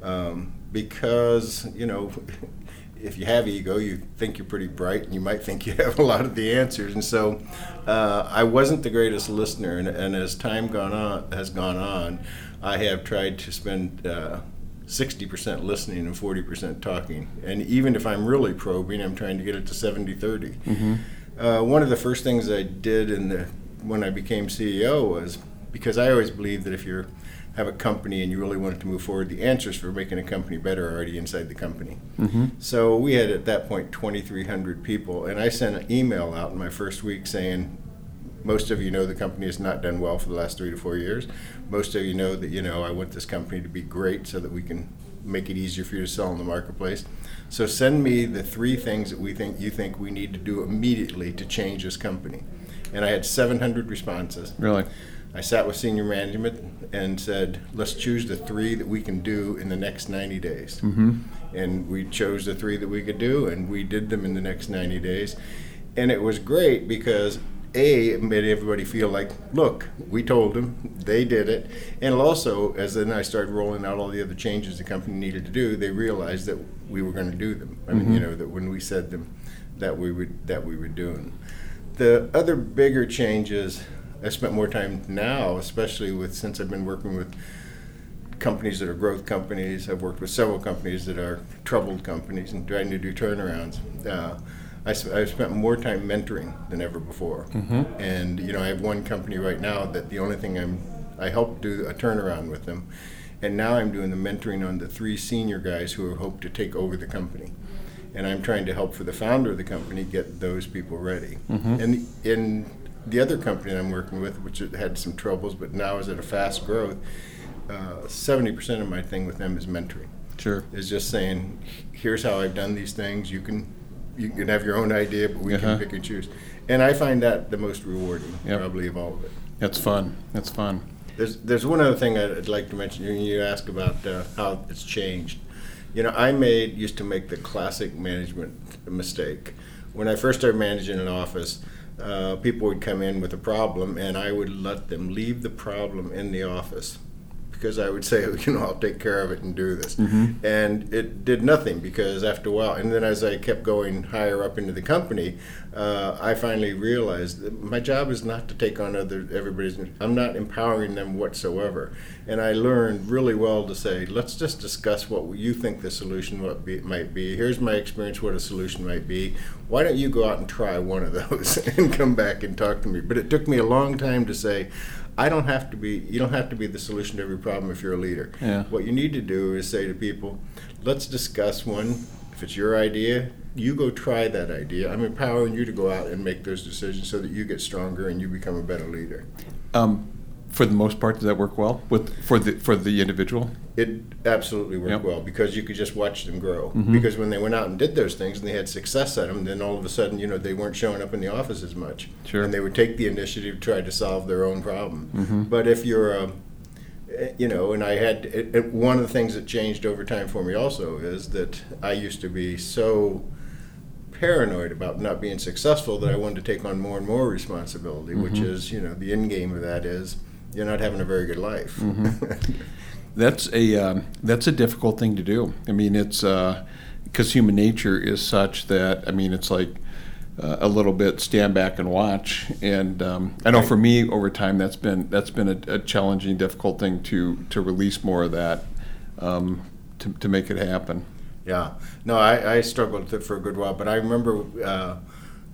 Um, 0.03 0.53
because, 0.73 1.67
you 1.75 1.87
know, 1.87 2.13
if 3.03 3.19
you 3.19 3.27
have 3.27 3.49
ego, 3.49 3.79
you 3.79 3.99
think 4.17 4.39
you're 4.39 4.47
pretty 4.47 4.69
bright 4.69 5.05
and 5.05 5.15
you 5.15 5.21
might 5.21 5.43
think 5.43 5.67
you 5.67 5.73
have 5.85 5.99
a 5.99 6.03
lot 6.03 6.25
of 6.25 6.35
the 6.35 6.53
answers. 6.53 6.95
And 6.95 7.05
so 7.05 7.41
uh, 7.87 8.29
I 8.31 8.45
wasn't 8.45 8.83
the 8.83 8.91
greatest 8.91 9.29
listener, 9.29 9.79
and, 9.79 9.89
and 9.89 10.15
as 10.15 10.35
time 10.35 10.69
gone 10.69 10.93
on, 10.93 11.33
has 11.33 11.51
gone 11.51 11.77
on, 11.77 12.21
I 12.63 12.79
have 12.79 13.05
tried 13.05 13.39
to 13.41 13.53
spend. 13.53 14.07
Uh, 14.07 14.41
60% 14.87 15.63
listening 15.63 16.05
and 16.05 16.17
40% 16.17 16.81
talking. 16.81 17.29
And 17.45 17.63
even 17.63 17.95
if 17.95 18.05
I'm 18.05 18.27
really 18.27 18.53
probing, 18.53 19.01
I'm 19.01 19.15
trying 19.15 19.39
to 19.39 19.45
get 19.45 19.55
it 19.55 19.65
to 19.69 19.75
70 19.75 20.15
30. 20.15 20.57
Uh, 21.39 21.63
one 21.63 21.81
of 21.85 21.91
the 21.91 21.97
first 21.97 22.25
things 22.25 22.51
I 22.51 22.65
did 22.65 23.09
in 23.09 23.29
the, 23.29 23.47
when 23.85 24.03
I 24.03 24.11
became 24.11 24.49
CEO 24.49 25.09
was 25.09 25.39
because 25.71 25.97
I 25.97 26.11
always 26.11 26.33
believe 26.33 26.65
that 26.65 26.73
if 26.73 26.85
you 26.85 27.07
have 27.57 27.67
a 27.67 27.73
company 27.73 28.23
and 28.23 28.31
you 28.31 28.39
really 28.39 28.57
wanted 28.57 28.81
to 28.81 28.87
move 28.87 29.03
forward, 29.03 29.29
the 29.29 29.43
answers 29.43 29.77
for 29.77 29.93
making 29.93 30.19
a 30.19 30.23
company 30.23 30.57
better 30.57 30.89
are 30.89 30.95
already 30.95 31.19
inside 31.19 31.49
the 31.49 31.55
company. 31.55 31.99
Mm-hmm. 32.19 32.47
So 32.59 32.97
we 32.97 33.15
had 33.15 33.31
at 33.31 33.45
that 33.47 33.69
point 33.69 33.93
2,300 33.93 34.83
people, 34.83 35.27
and 35.27 35.41
I 35.41 35.49
sent 35.49 35.77
an 35.77 35.91
email 35.91 36.33
out 36.33 36.53
in 36.53 36.59
my 36.59 36.69
first 36.69 37.03
week 37.03 37.27
saying, 37.27 37.77
most 38.45 38.71
of 38.71 38.81
you 38.81 38.91
know 38.91 39.05
the 39.05 39.15
company 39.15 39.47
has 39.47 39.61
not 39.61 39.83
done 39.83 40.01
well 40.01 40.19
for 40.19 40.29
the 40.29 40.35
last 40.35 40.57
three 40.57 40.71
to 40.71 40.77
four 40.77 40.97
years. 40.97 41.27
Most 41.69 41.95
of 41.95 42.03
you 42.03 42.15
know 42.15 42.37
that 42.37 42.49
you 42.49 42.63
know 42.63 42.83
I 42.83 42.91
want 42.91 43.13
this 43.13 43.27
company 43.27 43.61
to 43.61 43.69
be 43.69 43.83
great 43.83 44.27
so 44.27 44.41
that 44.41 44.51
we 44.51 44.63
can 44.63 44.89
make 45.23 45.51
it 45.51 45.57
easier 45.57 45.85
for 45.85 45.97
you 45.97 46.03
to 46.03 46.07
sell 46.07 46.33
in 46.33 46.39
the 46.39 46.45
marketplace. 46.45 47.05
So 47.51 47.67
send 47.67 48.03
me 48.03 48.25
the 48.25 48.43
three 48.43 48.77
things 48.77 49.11
that 49.11 49.19
we 49.19 49.35
think 49.35 49.61
you 49.61 49.71
think 49.71 49.99
we 49.99 50.11
need 50.11 50.33
to 50.33 50.39
do 50.39 50.63
immediately 50.63 51.33
to 51.33 51.45
change 51.45 51.85
this 51.85 51.97
company. 51.97 52.45
and 52.93 53.05
I 53.05 53.11
had 53.11 53.25
700 53.25 53.89
responses. 53.89 54.53
Really? 54.59 54.85
I 55.35 55.41
sat 55.41 55.67
with 55.67 55.77
senior 55.77 56.05
management 56.05 56.89
and 56.93 57.21
said, 57.21 57.61
let's 57.73 57.95
choose 57.95 58.27
the 58.27 58.37
three 58.37 58.75
that 58.75 58.89
we 58.89 59.01
can 59.01 59.21
do 59.21 59.57
in 59.57 59.69
the 59.69 59.77
next 59.77 60.09
90 60.09 60.41
days. 60.41 60.81
Mm-hmm. 60.81 61.19
And 61.55 61.89
we 61.89 62.05
chose 62.05 62.45
the 62.47 62.55
three 62.55 62.77
that 62.77 62.89
we 62.89 63.03
could 63.03 63.19
do, 63.19 63.47
and 63.47 63.69
we 63.69 63.85
did 63.85 64.11
them 64.11 64.25
in 64.25 64.35
the 64.35 64.41
next 64.41 64.69
90 64.69 64.99
days. 64.99 65.37
And 65.97 66.11
it 66.11 66.23
was 66.23 66.39
great 66.39 66.89
because 66.89 67.39
a 67.75 68.09
it 68.11 68.23
made 68.23 68.45
everybody 68.45 68.85
feel 68.85 69.09
like 69.09 69.31
look 69.53 69.89
we 70.09 70.25
told 70.25 70.55
them 70.55 70.93
they 71.05 71.25
did 71.25 71.49
it 71.49 71.71
and 72.03 72.15
also 72.15 72.73
as 72.75 72.95
then 72.95 73.13
i 73.13 73.23
started 73.23 73.53
rolling 73.53 73.85
out 73.85 73.97
all 73.97 74.09
the 74.09 74.21
other 74.21 74.35
changes 74.35 74.79
the 74.79 74.83
company 74.83 75.15
needed 75.15 75.45
to 75.45 75.53
do 75.53 75.77
they 75.77 75.91
realized 75.91 76.47
that 76.47 76.59
we 76.89 77.01
were 77.01 77.13
going 77.13 77.31
to 77.31 77.37
do 77.37 77.55
them 77.55 77.79
i 77.87 77.93
mean 77.93 78.03
Mm-hmm. 78.07 78.15
you 78.15 78.21
know 78.21 78.35
that 78.35 78.49
when 78.49 78.71
we 78.71 78.81
said 78.81 79.13
them 79.13 79.33
that 79.79 79.97
we 79.97 80.11
would 80.11 80.49
that 80.49 80.65
we 80.65 80.75
would 80.77 80.97
do 80.97 81.13
them 81.13 81.39
the 81.95 82.29
other 82.35 82.57
bigger 82.57 83.07
changes 83.07 83.85
i 84.25 84.29
spent 84.29 84.53
more 84.53 84.69
time 84.69 85.03
now 85.09 85.57
especially 85.57 86.13
with 86.13 86.35
since 86.35 86.61
i've 86.61 86.71
been 86.71 86.85
working 86.85 87.17
with 87.17 87.35
companies 88.41 88.81
that 88.81 88.89
are 88.89 88.95
growth 88.95 89.27
companies. 89.27 89.89
I've 89.89 90.03
worked 90.03 90.21
with 90.21 90.31
several 90.31 90.59
companies 90.59 91.07
that 91.07 91.19
are 91.19 91.41
troubled 91.65 92.03
companies 92.03 92.53
and 92.53 92.67
trying 92.67 92.91
to 92.91 92.99
do 92.99 93.13
turnarounds. 93.13 93.79
Uh, 94.05 94.39
I, 94.87 94.91
I've 94.91 95.29
spent 95.29 95.53
more 95.53 95.77
time 95.77 96.09
mentoring 96.09 96.55
than 96.71 96.81
ever 96.81 96.99
before. 96.99 97.47
And 97.99 98.41
you 98.41 98.53
know, 98.55 98.63
I 98.63 98.69
have 98.69 98.81
one 98.81 99.05
company 99.05 99.37
right 99.37 99.61
now 99.61 99.85
that 99.85 100.09
the 100.09 100.19
only 100.19 100.37
thing 100.37 100.59
I'm 100.59 100.81
I 101.19 101.29
helped 101.29 101.61
do 101.61 101.85
a 101.87 101.93
turnaround 101.93 102.51
with 102.51 102.65
them, 102.65 102.89
and 103.43 103.55
now 103.59 103.75
I'm 103.75 103.93
doing 103.93 104.09
the 104.11 104.17
mentoring 104.17 104.67
on 104.67 104.79
the 104.79 104.89
three 104.89 105.19
senior 105.19 105.59
guys 105.59 105.93
who 105.93 106.15
hope 106.15 106.41
to 106.41 106.49
take 106.49 106.75
over 106.75 106.97
the 106.97 107.07
company. 107.07 107.53
And 108.15 108.27
I'm 108.27 108.41
trying 108.43 108.65
to 108.67 108.73
help 108.75 108.95
for 108.95 109.05
the 109.05 109.13
founder 109.13 109.51
of 109.51 109.59
the 109.59 109.65
company 109.65 110.03
get 110.03 110.41
those 110.41 110.67
people 110.67 110.97
ready. 110.97 111.37
And 111.81 112.09
in 112.25 112.71
the 113.07 113.21
other 113.21 113.37
company 113.39 113.75
I'm 113.75 113.91
working 113.91 114.21
with, 114.21 114.41
which 114.43 114.59
had 114.59 114.99
some 114.99 115.15
troubles, 115.17 115.55
but 115.55 115.73
now 115.73 115.99
is 115.99 116.09
at 116.09 116.19
a 116.19 116.23
fast 116.23 116.67
growth, 116.67 116.97
uh, 117.69 118.07
seventy 118.09 118.53
percent 118.53 118.83
of 118.83 118.89
my 118.89 119.03
thing 119.03 119.27
with 119.27 119.39
them 119.39 119.57
is 119.57 119.67
mentoring. 119.67 120.09
Sure. 120.39 120.65
Is 120.73 120.89
just 120.89 121.11
saying, 121.11 121.59
here's 121.93 122.23
how 122.23 122.41
I've 122.41 122.55
done 122.55 122.75
these 122.75 122.93
things. 122.93 123.31
You 123.31 123.41
can, 123.41 123.73
you 124.17 124.31
can 124.31 124.49
have 124.49 124.65
your 124.65 124.77
own 124.77 124.91
idea, 124.93 125.29
but 125.29 125.43
we 125.43 125.55
Uh-huh. 125.55 125.77
can 125.77 125.79
pick 125.79 125.93
and 125.93 126.03
choose. 126.03 126.29
And 126.69 126.83
I 126.83 126.93
find 126.95 127.23
that 127.23 127.51
the 127.51 127.57
most 127.59 127.85
rewarding, 127.85 128.39
Yep. 128.47 128.59
probably 128.61 128.87
of 128.87 128.97
all 128.97 129.15
of 129.15 129.25
it. 129.25 129.31
That's 129.59 129.79
fun. 129.79 130.17
That's 130.33 130.49
fun. 130.51 130.81
There's 131.17 131.37
there's 131.39 131.67
one 131.67 131.81
other 131.83 131.97
thing 131.97 132.17
I'd, 132.17 132.49
like 132.49 132.71
to 132.71 132.77
mention. 132.77 133.05
You, 133.05 133.43
asked 133.43 133.69
about 133.69 134.07
uh, 134.07 134.23
how 134.37 134.65
it's 134.71 134.83
changed. 134.83 135.39
You 135.93 136.03
know, 136.05 136.11
I 136.11 136.33
made 136.33 136.79
used 136.79 136.97
to 136.99 137.05
make 137.05 137.29
the 137.29 137.37
classic 137.37 137.95
management 137.95 138.53
mistake. 138.91 139.55
When 139.93 140.09
I 140.09 140.15
first 140.17 140.39
started 140.39 140.57
managing 140.59 140.99
an 140.99 141.09
office, 141.09 141.59
uh, 142.01 142.37
people 142.37 142.69
would 142.69 142.81
come 142.81 143.03
in 143.03 143.21
with 143.21 143.33
a 143.33 143.39
problem, 143.39 143.99
and 143.99 144.17
I 144.17 144.33
would 144.33 144.51
let 144.51 144.89
them 144.89 145.15
leave 145.15 145.43
the 145.43 145.51
problem 145.51 146.13
in 146.13 146.33
the 146.33 146.43
office 146.43 146.99
because 147.61 147.79
I 147.79 147.91
would 147.91 148.05
say, 148.13 148.23
you 148.23 148.55
know, 148.55 148.61
I'll 148.61 148.75
take 148.75 148.99
care 148.99 149.21
of 149.21 149.31
it 149.31 149.43
and 149.43 149.55
do 149.55 149.77
this. 149.77 149.99
And 150.43 150.93
it 150.93 151.25
did 151.25 151.43
nothing 151.43 151.81
because 151.81 152.25
after 152.25 152.49
a 152.49 152.53
while, 152.53 152.73
and 152.73 152.93
then 152.93 153.05
as 153.05 153.23
I 153.23 153.37
kept 153.37 153.63
going 153.63 154.05
higher 154.05 154.43
up 154.43 154.59
into 154.59 154.73
the 154.73 154.83
company, 154.83 155.39
uh, 155.75 156.19
I 156.21 156.35
finally 156.35 156.73
realized 156.73 157.41
that 157.43 157.63
my 157.63 157.79
job 157.79 158.11
is 158.11 158.25
not 158.25 158.49
to 158.49 158.55
take 158.55 158.81
on 158.81 158.97
other 158.97 159.29
everybody's. 159.33 159.79
I'm 160.01 160.15
not 160.15 160.35
empowering 160.35 160.97
them 160.97 161.17
whatsoever. 161.17 161.93
And 162.27 162.41
I 162.41 162.53
learned 162.53 163.09
really 163.09 163.35
well 163.35 163.67
to 163.67 163.75
say, 163.75 164.05
let's 164.07 164.35
just 164.35 164.61
discuss 164.61 165.09
what 165.09 165.39
you 165.39 165.55
think 165.55 165.83
the 165.83 165.91
solution 165.91 166.43
what 166.43 166.65
be, 166.65 166.81
might 166.81 167.15
be. 167.15 167.37
Here's 167.37 167.61
my 167.61 167.75
experience 167.75 168.21
what 168.21 168.35
a 168.35 168.41
solution 168.41 168.87
might 168.87 169.07
be. 169.07 169.37
Why 169.69 169.85
don't 169.85 169.97
you 169.97 170.09
go 170.09 170.29
out 170.29 170.39
and 170.39 170.49
try 170.49 170.79
one 170.79 171.05
of 171.05 171.13
those 171.13 171.57
and 171.79 171.93
come 171.93 172.17
back 172.17 172.43
and 172.43 172.59
talk 172.59 172.83
to 172.83 172.89
me? 172.89 173.01
But 173.01 173.19
it 173.19 173.31
took 173.31 173.47
me 173.47 173.59
a 173.59 173.65
long 173.65 173.97
time 173.97 174.27
to 174.27 174.35
say, 174.35 174.71
I 175.19 175.29
don't 175.29 175.47
have 175.47 175.71
to 175.71 175.77
be. 175.77 175.99
You 175.99 176.19
don't 176.19 176.33
have 176.33 176.49
to 176.51 176.57
be 176.57 176.67
the 176.67 176.79
solution 176.79 177.17
to 177.19 177.23
every 177.23 177.39
problem 177.39 177.71
if 177.71 177.83
you're 177.83 177.95
a 177.95 177.99
leader. 177.99 178.33
Yeah. 178.41 178.65
What 178.65 178.85
you 178.85 178.93
need 178.93 179.13
to 179.13 179.21
do 179.21 179.55
is 179.55 179.69
say 179.69 179.87
to 179.87 179.95
people, 179.95 180.39
let's 180.83 181.07
discuss 181.07 181.67
one. 181.67 182.07
If 182.33 182.43
it's 182.43 182.57
your 182.57 182.77
idea, 182.77 183.31
you 183.55 183.75
go 183.75 183.91
try 183.91 184.29
that 184.29 184.51
idea. 184.51 184.91
I'm 184.91 185.05
empowering 185.05 185.55
you 185.55 185.65
to 185.65 185.73
go 185.73 185.91
out 185.91 186.07
and 186.07 186.25
make 186.25 186.45
those 186.45 186.63
decisions 186.63 187.11
so 187.11 187.19
that 187.19 187.31
you 187.31 187.45
get 187.45 187.61
stronger 187.61 188.09
and 188.09 188.21
you 188.21 188.29
become 188.29 188.57
a 188.57 188.63
better 188.63 188.87
leader. 188.87 189.27
Um, 189.75 190.11
for 190.51 190.67
the 190.67 190.73
most 190.75 190.99
part, 191.01 191.17
does 191.17 191.25
that 191.25 191.37
work 191.37 191.57
well 191.57 191.81
with 191.91 192.23
for 192.25 192.39
the 192.39 192.53
for 192.53 192.77
the 192.77 193.01
individual? 193.01 193.51
It 193.77 194.01
absolutely 194.27 194.77
worked 194.79 194.91
Yep. 194.91 195.05
well 195.05 195.21
because 195.21 195.57
you 195.57 195.63
could 195.63 195.77
just 195.77 195.95
watch 195.97 196.25
them 196.25 196.39
grow. 196.39 196.71
Mhm. 196.75 196.93
Because 196.93 197.17
when 197.17 197.31
they 197.31 197.39
went 197.39 197.55
out 197.55 197.69
and 197.69 197.79
did 197.79 197.95
those 197.95 198.15
things 198.15 198.39
and 198.41 198.49
they 198.49 198.53
had 198.53 198.69
success 198.69 199.17
at 199.17 199.29
them, 199.29 199.45
then 199.45 199.63
all 199.63 199.79
of 199.79 199.85
a 199.85 199.89
sudden, 199.89 200.19
you 200.19 200.27
know, 200.27 200.39
they 200.39 200.53
weren't 200.53 200.77
showing 200.77 201.01
up 201.03 201.15
in 201.15 201.21
the 201.21 201.29
office 201.29 201.63
as 201.63 201.75
much. 201.75 202.11
Sure. 202.25 202.43
And 202.43 202.53
they 202.53 202.61
would 202.61 202.75
take 202.75 202.97
the 202.97 203.07
initiative 203.07 203.55
to 203.55 203.61
try 203.61 203.81
to 203.81 203.91
solve 203.91 204.27
their 204.29 204.45
own 204.45 204.61
problem. 204.63 205.09
Mhm. 205.17 205.49
But 205.49 205.67
if 205.67 205.87
you're, 205.87 206.19
um, 206.19 206.33
eh, 207.17 207.29
you 207.39 207.49
know, 207.49 207.73
and 207.73 207.83
I 207.83 207.95
had 207.97 208.27
it, 208.27 208.55
it, 208.55 208.73
one 208.73 208.97
of 208.99 209.03
the 209.03 209.09
things 209.13 209.35
that 209.35 209.47
changed 209.47 209.87
over 209.87 210.05
time 210.05 210.27
for 210.29 210.43
me 210.45 210.53
also 210.55 210.99
is 210.99 211.29
that 211.31 211.63
I 211.83 211.93
used 211.93 212.21
to 212.23 212.29
be 212.29 212.57
so 212.59 213.23
paranoid 214.13 214.71
about 214.73 215.01
not 215.01 215.21
being 215.21 215.39
successful 215.39 215.99
that 216.01 216.13
I 216.13 216.17
wanted 216.17 216.45
to 216.45 216.53
take 216.53 216.65
on 216.65 216.79
more 216.79 216.99
and 216.99 217.07
more 217.07 217.29
responsibility, 217.31 218.15
which 218.15 218.35
Mhm. 218.35 218.45
is, 218.53 218.71
you 218.73 218.81
know, 218.81 218.93
the 218.95 219.13
end 219.13 219.31
game 219.31 219.55
of 219.55 219.63
that 219.63 219.87
is 219.87 220.17
you're 220.55 220.67
not 220.67 220.81
having 220.81 221.01
a 221.01 221.05
very 221.05 221.27
good 221.27 221.39
life. 221.39 221.77
Mhm. 221.77 222.61
That's 223.17 223.53
a 223.53 223.77
um, 223.77 224.07
that's 224.23 224.47
a 224.47 224.53
difficult 224.53 224.99
thing 225.01 225.17
to 225.17 225.23
do. 225.23 225.53
I 225.69 225.73
mean, 225.73 225.97
it's 225.97 226.21
because 226.23 227.33
human 227.33 227.55
nature 227.57 227.99
is 227.99 228.21
such 228.25 228.69
that 228.69 229.07
I 229.09 229.11
mean, 229.11 229.33
it's 229.33 229.51
like 229.51 229.71
uh, 230.41 230.57
a 230.61 230.69
little 230.69 230.93
bit 230.93 231.21
stand 231.21 231.53
back 231.55 231.79
and 231.79 231.91
watch. 231.91 232.47
And 232.63 233.03
um, 233.03 233.35
I 233.45 233.51
know 233.51 233.63
for 233.63 233.77
me, 233.77 234.09
over 234.09 234.31
time, 234.31 234.59
that's 234.59 234.77
been 234.77 235.09
that's 235.11 235.31
been 235.31 235.49
a, 235.49 235.75
a 235.75 235.79
challenging, 235.81 236.37
difficult 236.37 236.79
thing 236.79 237.03
to 237.05 237.37
to 237.51 237.61
release 237.61 238.03
more 238.05 238.23
of 238.23 238.33
that 238.33 238.65
um, 239.19 239.63
to 239.99 240.13
to 240.15 240.29
make 240.29 240.51
it 240.51 240.57
happen. 240.57 241.05
Yeah, 241.47 241.73
no, 242.05 242.17
I, 242.17 242.57
I 242.57 242.61
struggled 242.61 243.05
with 243.05 243.15
it 243.15 243.25
for 243.25 243.37
a 243.37 243.41
good 243.41 243.57
while, 243.57 243.75
but 243.75 243.89
I 243.89 243.95
remember 243.95 244.45
uh, 244.65 244.97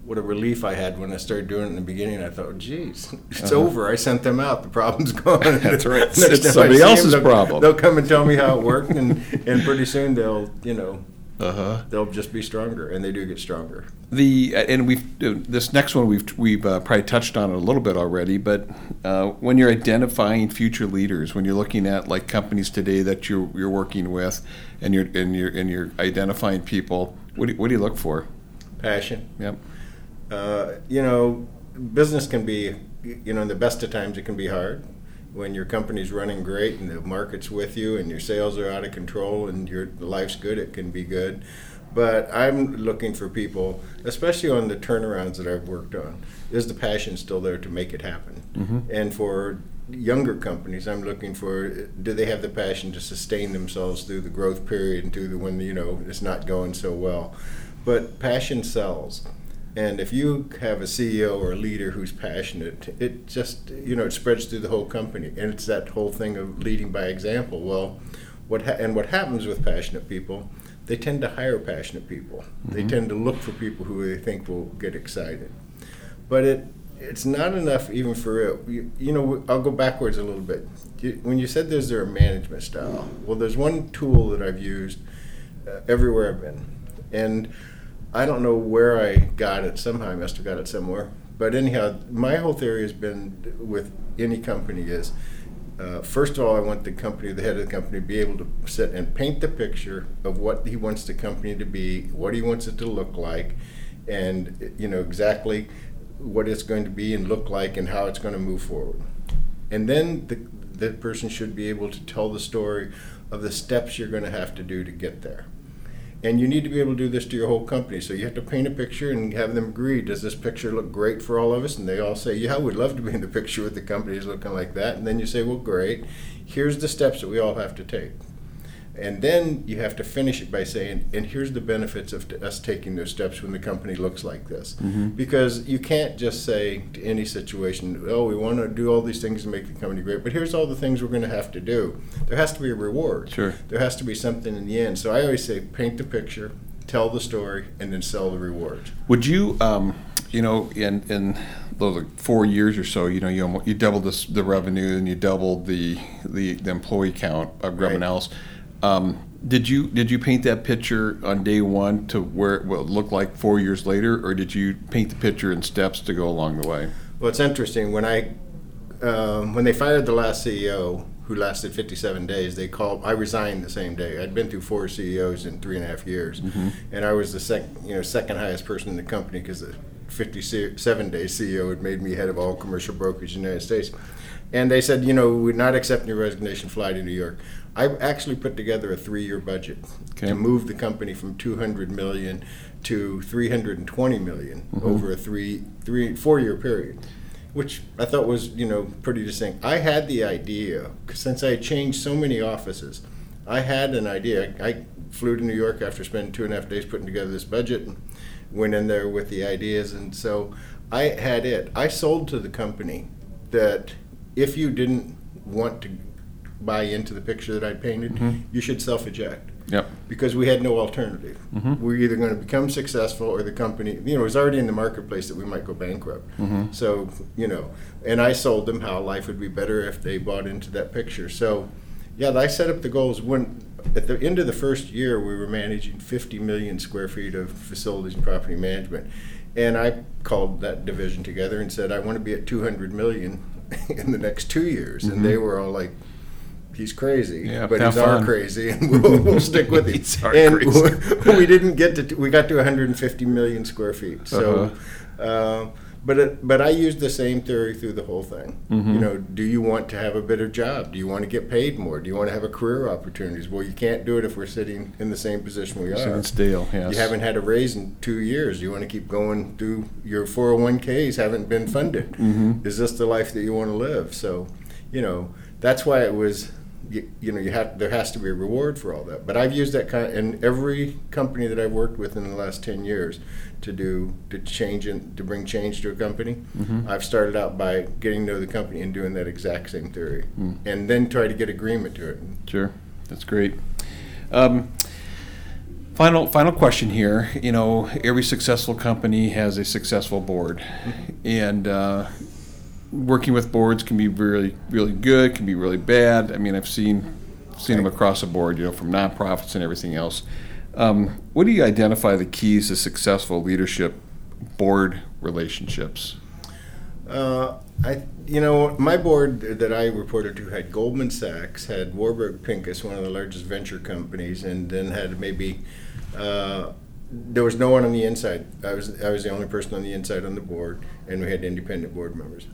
what 0.06 0.16
a 0.18 0.22
relief 0.22 0.64
I 0.64 0.74
had 0.74 0.98
when 0.98 1.12
I 1.12 1.16
started 1.16 1.48
doing 1.48 1.64
it 1.64 1.66
in 1.66 1.74
the 1.74 1.80
beginning. 1.80 2.22
I 2.22 2.30
thought, 2.30 2.58
geez, 2.58 3.12
it's 3.30 3.50
Uh-huh. 3.52 3.56
over. 3.62 3.90
I 3.90 3.96
sent 3.96 4.22
them 4.22 4.38
out. 4.40 4.62
The 4.62 4.68
problem's 4.68 5.12
gone. 5.24 5.40
That's 5.62 5.84
right. 5.84 6.02
It's 6.04 6.52
somebody 6.52 6.80
else's 6.80 7.12
they'll- 7.12 7.20
problem. 7.22 7.60
They'll 7.60 7.74
come 7.74 7.98
and 7.98 8.08
tell 8.08 8.24
me 8.24 8.36
how 8.36 8.58
it 8.58 8.62
worked, 8.62 8.90
and, 8.90 9.20
and 9.46 9.62
pretty 9.64 9.84
soon 9.84 10.14
they'll, 10.14 10.50
you 10.62 10.74
know, 10.74 11.04
Uh 11.40 11.52
huh. 11.52 11.82
they'll 11.90 12.06
just 12.06 12.32
be 12.32 12.40
stronger, 12.40 12.88
and 12.88 13.04
they 13.04 13.12
do 13.12 13.26
get 13.26 13.38
stronger. 13.38 13.84
The 14.12 14.54
and 14.56 14.86
we've 14.86 15.02
uh, 15.20 15.34
this 15.48 15.72
next 15.72 15.96
one 15.96 16.06
we've 16.06 16.38
we've 16.38 16.64
uh, 16.64 16.78
probably 16.78 17.02
touched 17.02 17.36
on 17.36 17.50
it 17.50 17.54
a 17.56 17.58
little 17.58 17.82
bit 17.82 17.96
already, 17.96 18.38
but 18.38 18.68
uh, 19.04 19.30
when 19.40 19.58
you're 19.58 19.70
identifying 19.72 20.48
future 20.48 20.86
leaders, 20.86 21.34
when 21.34 21.44
you're 21.44 21.56
looking 21.56 21.86
at 21.88 22.06
like 22.06 22.28
companies 22.28 22.70
today 22.70 23.02
that 23.02 23.28
you're 23.28 23.48
you're 23.54 23.68
working 23.68 24.12
with, 24.12 24.40
and 24.80 24.94
you're 24.94 25.08
and 25.14 25.34
you're 25.34 25.48
and 25.48 25.68
you're 25.68 25.90
identifying 25.98 26.62
people, 26.62 27.16
what 27.34 27.46
do 27.46 27.52
you, 27.54 27.58
what 27.58 27.66
do 27.68 27.74
you 27.74 27.80
look 27.80 27.96
for? 27.96 28.28
Passion. 28.78 29.28
Yep. 29.40 29.56
Uh, 30.30 30.74
you 30.88 31.02
know, 31.02 31.46
business 31.94 32.26
can 32.26 32.44
be, 32.44 32.74
you 33.02 33.32
know, 33.32 33.42
in 33.42 33.48
the 33.48 33.54
best 33.54 33.82
of 33.82 33.90
times 33.90 34.18
it 34.18 34.22
can 34.24 34.36
be 34.36 34.48
hard. 34.48 34.84
When 35.32 35.54
your 35.54 35.66
company's 35.66 36.12
running 36.12 36.42
great 36.42 36.80
and 36.80 36.90
the 36.90 37.00
market's 37.02 37.50
with 37.50 37.76
you 37.76 37.96
and 37.98 38.08
your 38.10 38.20
sales 38.20 38.56
are 38.58 38.70
out 38.70 38.84
of 38.84 38.92
control 38.92 39.48
and 39.48 39.68
your 39.68 39.90
life's 39.98 40.34
good, 40.36 40.58
it 40.58 40.72
can 40.72 40.90
be 40.90 41.04
good. 41.04 41.44
But 41.94 42.28
I'm 42.32 42.76
looking 42.76 43.14
for 43.14 43.28
people, 43.28 43.82
especially 44.04 44.50
on 44.50 44.68
the 44.68 44.76
turnarounds 44.76 45.36
that 45.36 45.46
I've 45.46 45.68
worked 45.68 45.94
on, 45.94 46.22
is 46.50 46.66
the 46.66 46.74
passion 46.74 47.16
still 47.16 47.40
there 47.40 47.58
to 47.58 47.68
make 47.68 47.92
it 47.92 48.02
happen? 48.02 48.42
Mhm. 48.54 48.82
And 48.90 49.14
for 49.14 49.58
younger 49.90 50.34
companies, 50.34 50.88
I'm 50.88 51.02
looking 51.02 51.32
for 51.34 51.68
do 51.68 52.12
they 52.12 52.26
have 52.26 52.42
the 52.42 52.48
passion 52.48 52.90
to 52.92 53.00
sustain 53.00 53.52
themselves 53.52 54.02
through 54.02 54.22
the 54.22 54.28
growth 54.28 54.66
period 54.66 55.04
and 55.04 55.12
through 55.12 55.28
the 55.28 55.38
when 55.38 55.60
you 55.60 55.72
know 55.72 56.00
it's 56.08 56.22
not 56.22 56.46
going 56.46 56.74
so 56.74 56.92
well. 56.92 57.34
But 57.84 58.18
passion 58.18 58.62
sells. 58.64 59.22
And 59.76 60.00
if 60.00 60.10
you 60.12 60.48
have 60.62 60.80
a 60.80 60.84
CEO 60.84 61.38
or 61.38 61.52
a 61.52 61.56
leader 61.56 61.90
who's 61.90 62.10
passionate, 62.10 62.94
it 62.98 63.26
just 63.26 63.68
you 63.70 63.94
know 63.94 64.04
it 64.06 64.12
spreads 64.12 64.46
through 64.46 64.60
the 64.60 64.68
whole 64.68 64.86
company, 64.86 65.28
and 65.28 65.52
it's 65.52 65.66
that 65.66 65.90
whole 65.90 66.10
thing 66.10 66.36
of 66.38 66.62
leading 66.62 66.90
by 66.90 67.02
example. 67.08 67.60
Well, 67.60 68.00
what 68.48 68.62
ha- 68.62 68.76
and 68.78 68.96
what 68.96 69.06
happens 69.06 69.46
with 69.46 69.62
passionate 69.64 70.08
people? 70.08 70.48
They 70.86 70.96
tend 70.96 71.20
to 71.22 71.28
hire 71.30 71.58
passionate 71.58 72.08
people. 72.08 72.44
They 72.64 72.84
Mhm. 72.84 72.88
tend 72.88 73.08
to 73.10 73.14
look 73.16 73.36
for 73.36 73.50
people 73.52 73.84
who 73.84 74.06
they 74.06 74.16
think 74.22 74.48
will 74.48 74.66
get 74.78 74.94
excited. 74.94 75.50
But 76.28 76.44
it 76.44 76.64
it's 76.98 77.26
not 77.26 77.52
enough 77.54 77.90
even 77.90 78.14
for 78.14 78.40
it. 78.40 78.58
You, 78.66 78.90
you 78.98 79.12
know, 79.12 79.44
I'll 79.50 79.60
go 79.60 79.70
backwards 79.70 80.16
a 80.16 80.22
little 80.22 80.40
bit. 80.40 80.66
You, 81.02 81.20
when 81.22 81.38
you 81.38 81.46
said 81.46 81.68
there's 81.68 81.90
there 81.90 82.00
a 82.02 82.06
management 82.06 82.62
style, 82.62 83.06
well, 83.26 83.36
there's 83.36 83.54
one 83.58 83.90
tool 83.90 84.30
that 84.30 84.40
I've 84.40 84.58
used 84.58 85.00
uh, 85.68 85.80
everywhere 85.86 86.30
I've 86.30 86.40
been, 86.40 86.64
and 87.12 87.48
I 88.12 88.24
don't 88.24 88.42
know 88.42 88.54
where 88.54 89.00
I 89.00 89.16
got 89.16 89.64
it. 89.64 89.78
Somehow 89.78 90.10
I 90.10 90.16
must 90.16 90.36
have 90.36 90.44
got 90.44 90.58
it 90.58 90.68
somewhere. 90.68 91.12
But 91.38 91.54
anyhow, 91.54 92.00
my 92.10 92.36
whole 92.36 92.54
theory 92.54 92.82
has 92.82 92.92
been 92.92 93.56
with 93.58 93.92
any 94.18 94.38
company 94.38 94.82
is 94.82 95.12
uh, 95.78 96.00
first 96.00 96.38
of 96.38 96.44
all, 96.44 96.56
I 96.56 96.60
want 96.60 96.84
the 96.84 96.92
company, 96.92 97.32
the 97.32 97.42
head 97.42 97.58
of 97.58 97.66
the 97.66 97.70
company, 97.70 98.00
to 98.00 98.06
be 98.06 98.18
able 98.18 98.38
to 98.38 98.50
sit 98.64 98.92
and 98.92 99.14
paint 99.14 99.40
the 99.40 99.48
picture 99.48 100.06
of 100.24 100.38
what 100.38 100.66
he 100.66 100.74
wants 100.74 101.04
the 101.04 101.12
company 101.12 101.54
to 101.54 101.66
be, 101.66 102.04
what 102.08 102.32
he 102.32 102.40
wants 102.40 102.66
it 102.66 102.78
to 102.78 102.86
look 102.86 103.16
like, 103.16 103.56
and 104.08 104.74
you 104.78 104.88
know 104.88 105.00
exactly 105.00 105.68
what 106.18 106.48
it's 106.48 106.62
going 106.62 106.84
to 106.84 106.90
be 106.90 107.12
and 107.12 107.28
look 107.28 107.50
like 107.50 107.76
and 107.76 107.90
how 107.90 108.06
it's 108.06 108.18
going 108.18 108.32
to 108.32 108.40
move 108.40 108.62
forward. 108.62 109.02
And 109.70 109.86
then 109.86 110.26
the, 110.28 110.36
the 110.86 110.94
person 110.94 111.28
should 111.28 111.54
be 111.54 111.68
able 111.68 111.90
to 111.90 112.00
tell 112.06 112.32
the 112.32 112.40
story 112.40 112.92
of 113.30 113.42
the 113.42 113.52
steps 113.52 113.98
you're 113.98 114.08
going 114.08 114.22
to 114.22 114.30
have 114.30 114.54
to 114.54 114.62
do 114.62 114.82
to 114.82 114.90
get 114.90 115.20
there. 115.20 115.44
And 116.22 116.40
you 116.40 116.48
need 116.48 116.64
to 116.64 116.70
be 116.70 116.80
able 116.80 116.92
to 116.92 116.98
do 116.98 117.08
this 117.08 117.26
to 117.26 117.36
your 117.36 117.46
whole 117.46 117.64
company. 117.64 118.00
So 118.00 118.14
you 118.14 118.24
have 118.24 118.34
to 118.34 118.42
paint 118.42 118.66
a 118.66 118.70
picture 118.70 119.10
and 119.10 119.32
have 119.34 119.54
them 119.54 119.68
agree. 119.68 120.00
Does 120.00 120.22
this 120.22 120.34
picture 120.34 120.72
look 120.72 120.90
great 120.90 121.22
for 121.22 121.38
all 121.38 121.52
of 121.52 121.62
us? 121.62 121.76
And 121.76 121.88
they 121.88 122.00
all 122.00 122.16
say, 122.16 122.34
Yeah, 122.34 122.58
we'd 122.58 122.76
love 122.76 122.96
to 122.96 123.02
be 123.02 123.12
in 123.12 123.20
the 123.20 123.28
picture 123.40 123.62
with 123.62 123.74
the 123.74 123.82
companies 123.82 124.26
looking 124.26 124.52
like 124.52 124.74
that. 124.74 124.96
And 124.96 125.06
then 125.06 125.18
you 125.18 125.26
say, 125.26 125.42
Well, 125.42 125.58
great. 125.58 126.04
Here's 126.44 126.78
the 126.78 126.88
steps 126.88 127.20
that 127.20 127.28
we 127.28 127.38
all 127.38 127.56
have 127.56 127.74
to 127.76 127.84
take. 127.84 128.12
And 128.98 129.20
then 129.22 129.62
you 129.66 129.78
have 129.80 129.94
to 129.96 130.04
finish 130.04 130.40
it 130.40 130.50
by 130.50 130.64
saying, 130.64 131.10
and 131.12 131.26
here's 131.26 131.52
the 131.52 131.60
benefits 131.60 132.12
of 132.12 132.30
us 132.42 132.58
taking 132.58 132.96
those 132.96 133.10
steps 133.10 133.42
when 133.42 133.52
the 133.52 133.58
company 133.58 133.94
looks 133.94 134.24
like 134.24 134.48
this. 134.48 134.74
Mm-hmm. 134.74 135.10
Because 135.10 135.68
you 135.68 135.78
can't 135.78 136.16
just 136.16 136.44
say 136.44 136.84
to 136.94 137.02
any 137.04 137.24
situation, 137.24 138.02
oh, 138.08 138.24
we 138.24 138.34
want 138.34 138.58
to 138.58 138.68
do 138.68 138.88
all 138.88 139.02
these 139.02 139.20
things 139.20 139.42
to 139.42 139.48
make 139.48 139.66
the 139.66 139.78
company 139.78 140.02
great, 140.02 140.22
but 140.22 140.32
here's 140.32 140.54
all 140.54 140.66
the 140.66 140.76
things 140.76 141.02
we're 141.02 141.08
going 141.08 141.22
to 141.22 141.28
have 141.28 141.50
to 141.52 141.60
do. 141.60 142.00
There 142.26 142.38
has 142.38 142.52
to 142.54 142.62
be 142.62 142.70
a 142.70 142.74
reward. 142.74 143.30
Sure. 143.30 143.54
There 143.68 143.78
has 143.80 143.96
to 143.96 144.04
be 144.04 144.14
something 144.14 144.56
in 144.56 144.66
the 144.66 144.80
end. 144.80 144.98
So 144.98 145.12
I 145.12 145.22
always 145.22 145.44
say, 145.44 145.60
paint 145.60 145.98
the 145.98 146.04
picture, 146.04 146.52
tell 146.86 147.10
the 147.10 147.20
story, 147.20 147.66
and 147.78 147.92
then 147.92 148.02
sell 148.02 148.30
the 148.30 148.38
reward. 148.38 148.90
Would 149.08 149.26
you, 149.26 149.56
um, 149.60 149.94
you 150.30 150.42
know, 150.42 150.70
in 150.74 151.02
in 151.08 151.38
those 151.78 151.96
like 151.96 152.18
four 152.18 152.44
years 152.46 152.78
or 152.78 152.84
so, 152.84 153.06
you 153.06 153.20
know, 153.20 153.28
you 153.28 153.62
you 153.64 153.74
doubled 153.74 154.04
this, 154.04 154.24
the 154.24 154.42
revenue 154.42 154.96
and 154.96 155.06
you 155.08 155.14
doubled 155.14 155.66
the 155.66 155.98
the, 156.24 156.54
the 156.54 156.70
employee 156.70 157.12
count 157.12 157.50
of 157.62 157.76
Grubb 157.76 157.90
Right. 157.90 157.94
and 157.96 158.04
Ellis. 158.04 158.28
Um, 158.82 159.22
did 159.46 159.68
you 159.68 159.86
did 159.88 160.10
you 160.10 160.18
paint 160.18 160.42
that 160.44 160.64
picture 160.64 161.18
on 161.22 161.44
day 161.44 161.60
one 161.60 162.06
to 162.08 162.20
where 162.20 162.54
it 162.56 162.66
will 162.66 162.84
look 162.84 163.12
like 163.12 163.36
four 163.36 163.60
years 163.60 163.86
later, 163.86 164.24
or 164.24 164.34
did 164.34 164.54
you 164.54 164.74
paint 164.90 165.10
the 165.10 165.16
picture 165.16 165.52
in 165.52 165.62
steps 165.62 166.00
to 166.00 166.14
go 166.14 166.28
along 166.28 166.60
the 166.60 166.68
way? 166.68 166.90
Well, 167.20 167.28
it's 167.28 167.40
interesting 167.40 167.92
when 167.92 168.04
I 168.04 168.34
um, 169.02 169.54
when 169.54 169.64
they 169.64 169.72
fired 169.72 170.06
the 170.06 170.12
last 170.12 170.46
CEO, 170.46 171.06
who 171.24 171.34
lasted 171.34 171.74
57 171.74 172.26
days, 172.26 172.56
they 172.56 172.68
called. 172.68 173.02
I 173.04 173.12
resigned 173.12 173.64
the 173.64 173.70
same 173.70 173.94
day. 173.94 174.22
I'd 174.22 174.34
been 174.34 174.50
through 174.50 174.62
four 174.62 174.88
CEOs 174.88 175.46
in 175.46 175.60
three 175.60 175.76
and 175.76 175.84
a 175.84 175.88
half 175.88 176.06
years, 176.06 176.40
and 176.92 177.04
I 177.04 177.12
was 177.12 177.32
the 177.32 177.40
second, 177.40 177.86
you 177.86 177.94
know, 177.94 178.02
second 178.02 178.36
highest 178.36 178.64
person 178.64 178.88
in 178.90 178.96
the 178.96 179.02
company 179.02 179.40
because 179.40 179.60
the 179.60 179.74
57 180.08 181.10
day 181.10 181.24
CEO 181.24 181.70
had 181.70 181.82
made 181.82 182.00
me 182.00 182.14
head 182.14 182.28
of 182.28 182.38
all 182.38 182.54
commercial 182.54 182.94
brokerage 182.94 183.36
in 183.36 183.42
the 183.42 183.48
United 183.48 183.64
States. 183.64 183.90
And 184.52 184.70
they 184.70 184.80
said, 184.80 185.04
you 185.04 185.12
know, 185.12 185.34
we're 185.34 185.52
not 185.52 185.74
accepting 185.74 186.08
your 186.08 186.18
resignation. 186.18 186.68
Fly 186.68 186.92
to 186.92 187.02
New 187.02 187.10
York. 187.10 187.38
I 187.76 187.94
actually 187.96 188.36
put 188.36 188.56
together 188.56 188.92
a 188.92 188.96
three-year 188.96 189.38
budget 189.38 189.78
Okay. 190.12 190.28
to 190.28 190.34
move 190.34 190.66
the 190.66 190.74
company 190.74 191.12
from 191.12 191.36
200 191.36 191.90
million 191.90 192.42
to 192.84 193.20
320 193.22 194.18
million 194.18 194.62
mm-hmm. 194.74 194.86
over 194.86 195.12
a 195.12 195.16
three, 195.16 195.62
three, 195.84 196.16
four-year 196.16 196.56
period 196.56 196.98
which 197.56 197.80
I 197.98 198.04
thought 198.04 198.26
was, 198.26 198.48
you 198.48 198.66
know, 198.66 198.92
pretty 199.00 199.24
distinct. 199.24 199.64
I 199.64 199.78
had 199.78 200.08
the 200.08 200.22
idea, 200.24 200.90
since 201.14 201.42
I 201.42 201.52
had 201.52 201.62
changed 201.62 202.02
so 202.02 202.14
many 202.14 202.38
offices, 202.38 203.00
I 203.46 203.60
had 203.60 203.94
an 203.94 204.06
idea. 204.06 204.54
I 204.60 204.84
flew 205.10 205.38
to 205.38 205.42
New 205.42 205.54
York 205.54 205.80
after 205.80 206.04
spending 206.04 206.32
two 206.32 206.44
and 206.44 206.52
a 206.52 206.56
half 206.56 206.68
days 206.68 206.84
putting 206.84 207.06
together 207.06 207.30
this 207.30 207.44
budget 207.44 207.86
and 207.86 207.96
went 208.52 208.74
in 208.74 208.88
there 208.88 209.08
with 209.08 209.30
the 209.30 209.42
ideas. 209.42 209.94
And 209.94 210.14
so 210.14 210.54
I 210.92 211.04
had 211.04 211.46
it. 211.46 211.72
I 211.74 211.88
sold 211.88 212.28
to 212.28 212.38
the 212.38 212.50
company 212.50 213.08
that 213.52 213.94
if 214.36 214.58
you 214.58 214.70
didn't 214.70 215.16
want 215.46 215.80
to 215.80 215.88
buy 216.66 216.82
into 216.82 217.14
the 217.14 217.20
picture 217.20 217.58
that 217.58 217.64
I 217.64 217.74
painted, 217.74 218.16
mm-hmm. 218.16 218.40
you 218.52 218.60
should 218.60 218.82
self 218.82 219.06
eject 219.06 219.50
Yep. 219.68 219.90
because 220.08 220.36
we 220.36 220.46
had 220.46 220.62
no 220.62 220.78
alternative. 220.78 221.38
Mm-hmm. 221.52 221.82
We're 221.82 221.96
either 221.96 222.14
going 222.14 222.30
to 222.30 222.36
become 222.36 222.70
successful 222.70 223.26
or 223.26 223.42
the 223.42 223.50
company, 223.50 223.94
you 223.94 224.14
know, 224.14 224.20
it 224.20 224.24
was 224.24 224.36
already 224.36 224.58
in 224.58 224.66
the 224.66 224.72
marketplace 224.72 225.26
that 225.28 225.36
we 225.36 225.44
might 225.44 225.64
go 225.64 225.74
bankrupt. 225.74 226.28
Mm-hmm. 226.38 226.72
So, 226.72 227.08
you 227.36 227.48
know, 227.48 227.70
and 228.04 228.20
I 228.20 228.32
sold 228.32 228.66
them 228.66 228.80
how 228.80 229.00
life 229.00 229.26
would 229.26 229.40
be 229.40 229.48
better 229.48 229.84
if 229.88 230.02
they 230.02 230.18
bought 230.18 230.46
into 230.46 230.70
that 230.70 230.92
picture. 230.92 231.28
So, 231.28 231.68
yeah, 232.16 232.30
I 232.30 232.46
set 232.46 232.70
up 232.70 232.82
the 232.82 232.88
goals 232.88 233.20
when 233.20 233.60
at 233.96 234.06
the 234.06 234.20
end 234.20 234.38
of 234.38 234.46
the 234.46 234.52
first 234.52 234.90
year 234.90 235.18
we 235.18 235.34
were 235.34 235.48
managing 235.48 235.98
50 235.98 236.38
million 236.38 236.78
square 236.78 237.08
feet 237.08 237.34
of 237.34 237.50
facilities 237.50 238.14
and 238.14 238.22
property 238.22 238.56
management. 238.56 239.10
And 239.56 239.76
I 239.76 240.04
called 240.22 240.60
that 240.60 240.84
division 240.84 241.22
together 241.24 241.60
and 241.60 241.72
said, 241.72 241.90
I 241.90 241.98
want 241.98 242.16
to 242.16 242.20
be 242.20 242.34
at 242.34 242.46
200 242.46 242.92
million 242.92 243.42
in 243.88 244.12
the 244.12 244.18
next 244.18 244.50
two 244.50 244.66
years. 244.66 245.04
And 245.04 245.24
they 245.24 245.36
were 245.36 245.58
all 245.58 245.72
like, 245.72 245.92
he's 246.76 246.92
crazy, 246.92 247.48
Yeah, 247.48 247.66
but 247.66 247.80
he's 247.80 247.96
our 247.96 248.18
fun. 248.18 248.24
crazy, 248.24 248.70
and 248.70 248.90
we'll, 249.02 249.22
we'll 249.22 249.40
stick 249.40 249.70
with 249.70 249.86
him. 249.88 250.32
And 250.34 250.54
crazy. 250.60 251.36
we 251.38 251.46
didn't 251.46 251.74
get 251.76 251.96
to 251.96 252.14
we 252.16 252.30
got 252.30 252.48
to 252.48 252.56
150 252.56 253.24
million 253.24 253.64
square 253.64 253.92
feet. 253.92 254.28
So, 254.28 254.40
Uh-huh. 255.18 255.22
uh, 255.22 255.70
but 256.04 256.18
it, 256.20 256.46
but 256.46 256.60
I 256.62 256.68
used 256.68 257.00
the 257.00 257.10
same 257.10 257.40
theory 257.40 257.74
through 257.74 257.94
the 257.94 258.04
whole 258.04 258.22
thing. 258.22 258.56
Mm-hmm. 258.70 258.94
You 258.94 259.00
know, 259.00 259.16
do 259.16 259.42
you 259.42 259.60
want 259.60 259.88
to 259.88 259.98
have 259.98 260.14
a 260.14 260.22
better 260.22 260.46
job? 260.46 260.92
Do 260.92 260.98
you 261.00 261.08
want 261.08 261.22
to 261.24 261.26
get 261.28 261.50
paid 261.50 261.80
more? 261.80 261.98
Do 261.98 262.06
you 262.08 262.14
want 262.14 262.28
to 262.28 262.32
have 262.32 262.44
a 262.44 262.48
career 262.48 262.88
opportunities? 262.88 263.48
Well, 263.48 263.64
you 263.64 263.72
can't 263.72 264.04
do 264.04 264.16
it 264.16 264.24
if 264.24 264.36
we're 264.36 264.46
sitting 264.46 264.92
in 265.00 265.10
the 265.10 265.16
same 265.16 265.42
position 265.42 265.82
we 265.82 265.90
are. 265.92 266.22
Still, 266.22 266.68
yes. 266.72 266.92
You 266.94 266.98
haven't 267.00 267.20
had 267.20 267.34
a 267.36 267.40
raise 267.40 267.74
in 267.74 267.96
two 268.00 268.20
years. 268.20 268.62
You 268.62 268.70
want 268.70 268.82
to 268.82 268.86
keep 268.88 269.08
going 269.08 269.56
through 269.56 269.88
your 270.04 270.26
401ks 270.28 271.16
haven't 271.16 271.48
been 271.48 271.66
funded. 271.66 272.12
Mm-hmm. 272.12 272.64
Is 272.64 272.78
this 272.78 272.92
the 272.92 273.06
life 273.06 273.32
that 273.32 273.42
you 273.42 273.52
want 273.54 273.70
to 273.70 273.76
live? 273.76 274.14
So, 274.14 274.46
you 274.92 275.02
know, 275.02 275.34
that's 275.58 275.84
why 275.84 276.04
it 276.04 276.14
was. 276.14 276.52
You, 276.90 277.10
you 277.20 277.32
know, 277.32 277.40
you 277.40 277.50
have 277.52 277.78
there 277.78 277.90
has 277.90 278.12
to 278.12 278.18
be 278.18 278.28
a 278.28 278.34
reward 278.34 278.78
for 278.78 278.94
all 278.94 279.04
that. 279.04 279.26
But 279.26 279.36
I've 279.36 279.52
used 279.52 279.72
that 279.72 279.88
kind 279.88 280.12
in 280.12 280.44
every 280.44 280.98
company 281.10 281.46
that 281.46 281.58
I've 281.58 281.72
worked 281.72 281.98
with 281.98 282.16
in 282.16 282.28
the 282.30 282.36
last 282.36 282.62
ten 282.62 282.84
years 282.84 283.20
to 283.62 283.72
do 283.72 284.14
to 284.30 284.38
change 284.38 284.86
and 284.86 285.16
to 285.16 285.24
bring 285.24 285.44
change 285.44 285.82
to 285.82 285.90
a 285.90 285.94
company. 285.94 286.36
Mm-hmm. 286.56 286.88
I've 286.88 287.04
started 287.04 287.34
out 287.36 287.56
by 287.58 287.82
getting 288.00 288.26
to 288.26 288.34
know 288.34 288.40
the 288.40 288.46
company 288.46 288.82
and 288.82 288.92
doing 288.94 289.14
that 289.14 289.26
exact 289.26 289.70
same 289.70 289.92
theory, 289.92 290.24
Mm. 290.38 290.58
and 290.64 290.90
then 290.90 291.08
try 291.08 291.26
to 291.26 291.34
get 291.34 291.48
agreement 291.48 291.94
to 291.96 292.08
it. 292.10 292.18
Sure, 292.46 292.72
that's 293.08 293.24
great. 293.24 293.54
Um, 294.30 294.68
final 295.94 296.26
final 296.26 296.52
question 296.52 296.90
here. 296.90 297.30
You 297.42 297.52
know, 297.52 297.86
every 298.04 298.22
successful 298.22 298.74
company 298.74 299.30
has 299.30 299.58
a 299.58 299.64
successful 299.64 300.20
board, 300.20 300.62
and 301.24 301.66
uh, 301.66 302.06
working 303.04 303.34
with 303.34 303.52
boards 303.52 303.82
can 303.82 303.96
be 303.96 304.08
really 304.08 304.56
really 304.70 304.92
good, 304.92 305.34
can 305.34 305.46
be 305.46 305.54
really 305.54 305.76
bad. 305.76 306.32
I 306.32 306.38
mean, 306.38 306.54
I've 306.54 306.68
seen 306.68 307.14
seen 307.58 307.76
them 307.76 307.86
across 307.86 308.20
the 308.20 308.26
board. 308.26 308.58
You 308.58 308.64
know, 308.64 308.72
from 308.72 308.90
nonprofits 308.90 309.54
and 309.54 309.62
everything 309.62 309.94
else. 309.94 310.22
Um, 310.74 311.22
what 311.32 311.46
do 311.46 311.52
you 311.52 311.64
identify 311.64 312.16
the 312.16 312.26
keys 312.26 312.68
to 312.68 312.76
successful 312.76 313.42
leadership 313.42 313.94
board 314.58 315.00
relationships? 315.22 316.16
Uh, 317.08 317.58
I, 317.84 318.02
you 318.26 318.40
know, 318.40 318.76
my 318.78 318.96
board 318.96 319.40
that 319.40 319.72
I 319.72 319.86
reported 319.86 320.36
to 320.36 320.48
had 320.48 320.72
Goldman 320.72 321.10
Sachs, 321.10 321.66
had 321.66 321.94
Warburg 321.94 322.42
Pincus, 322.42 322.82
one 322.82 322.94
of 322.94 323.04
the 323.04 323.10
largest 323.10 323.44
venture 323.44 323.78
companies, 323.78 324.44
and 324.44 324.68
then 324.68 324.90
had 324.90 325.20
maybe 325.20 325.60
uh, 326.16 326.72
there 327.10 327.44
was 327.44 327.56
no 327.56 327.70
one 327.70 327.84
on 327.84 327.92
the 327.92 328.04
inside. 328.04 328.46
I 328.64 328.74
was 328.74 329.02
I 329.02 329.10
was 329.10 329.22
the 329.22 329.30
only 329.30 329.46
person 329.46 329.74
on 329.74 329.82
the 329.82 329.92
inside 329.92 330.24
on 330.24 330.34
the 330.34 330.40
board, 330.40 330.84
and 331.06 331.20
we 331.20 331.30
had 331.30 331.44
independent 331.44 331.94
board 331.94 332.16
members. 332.16 332.48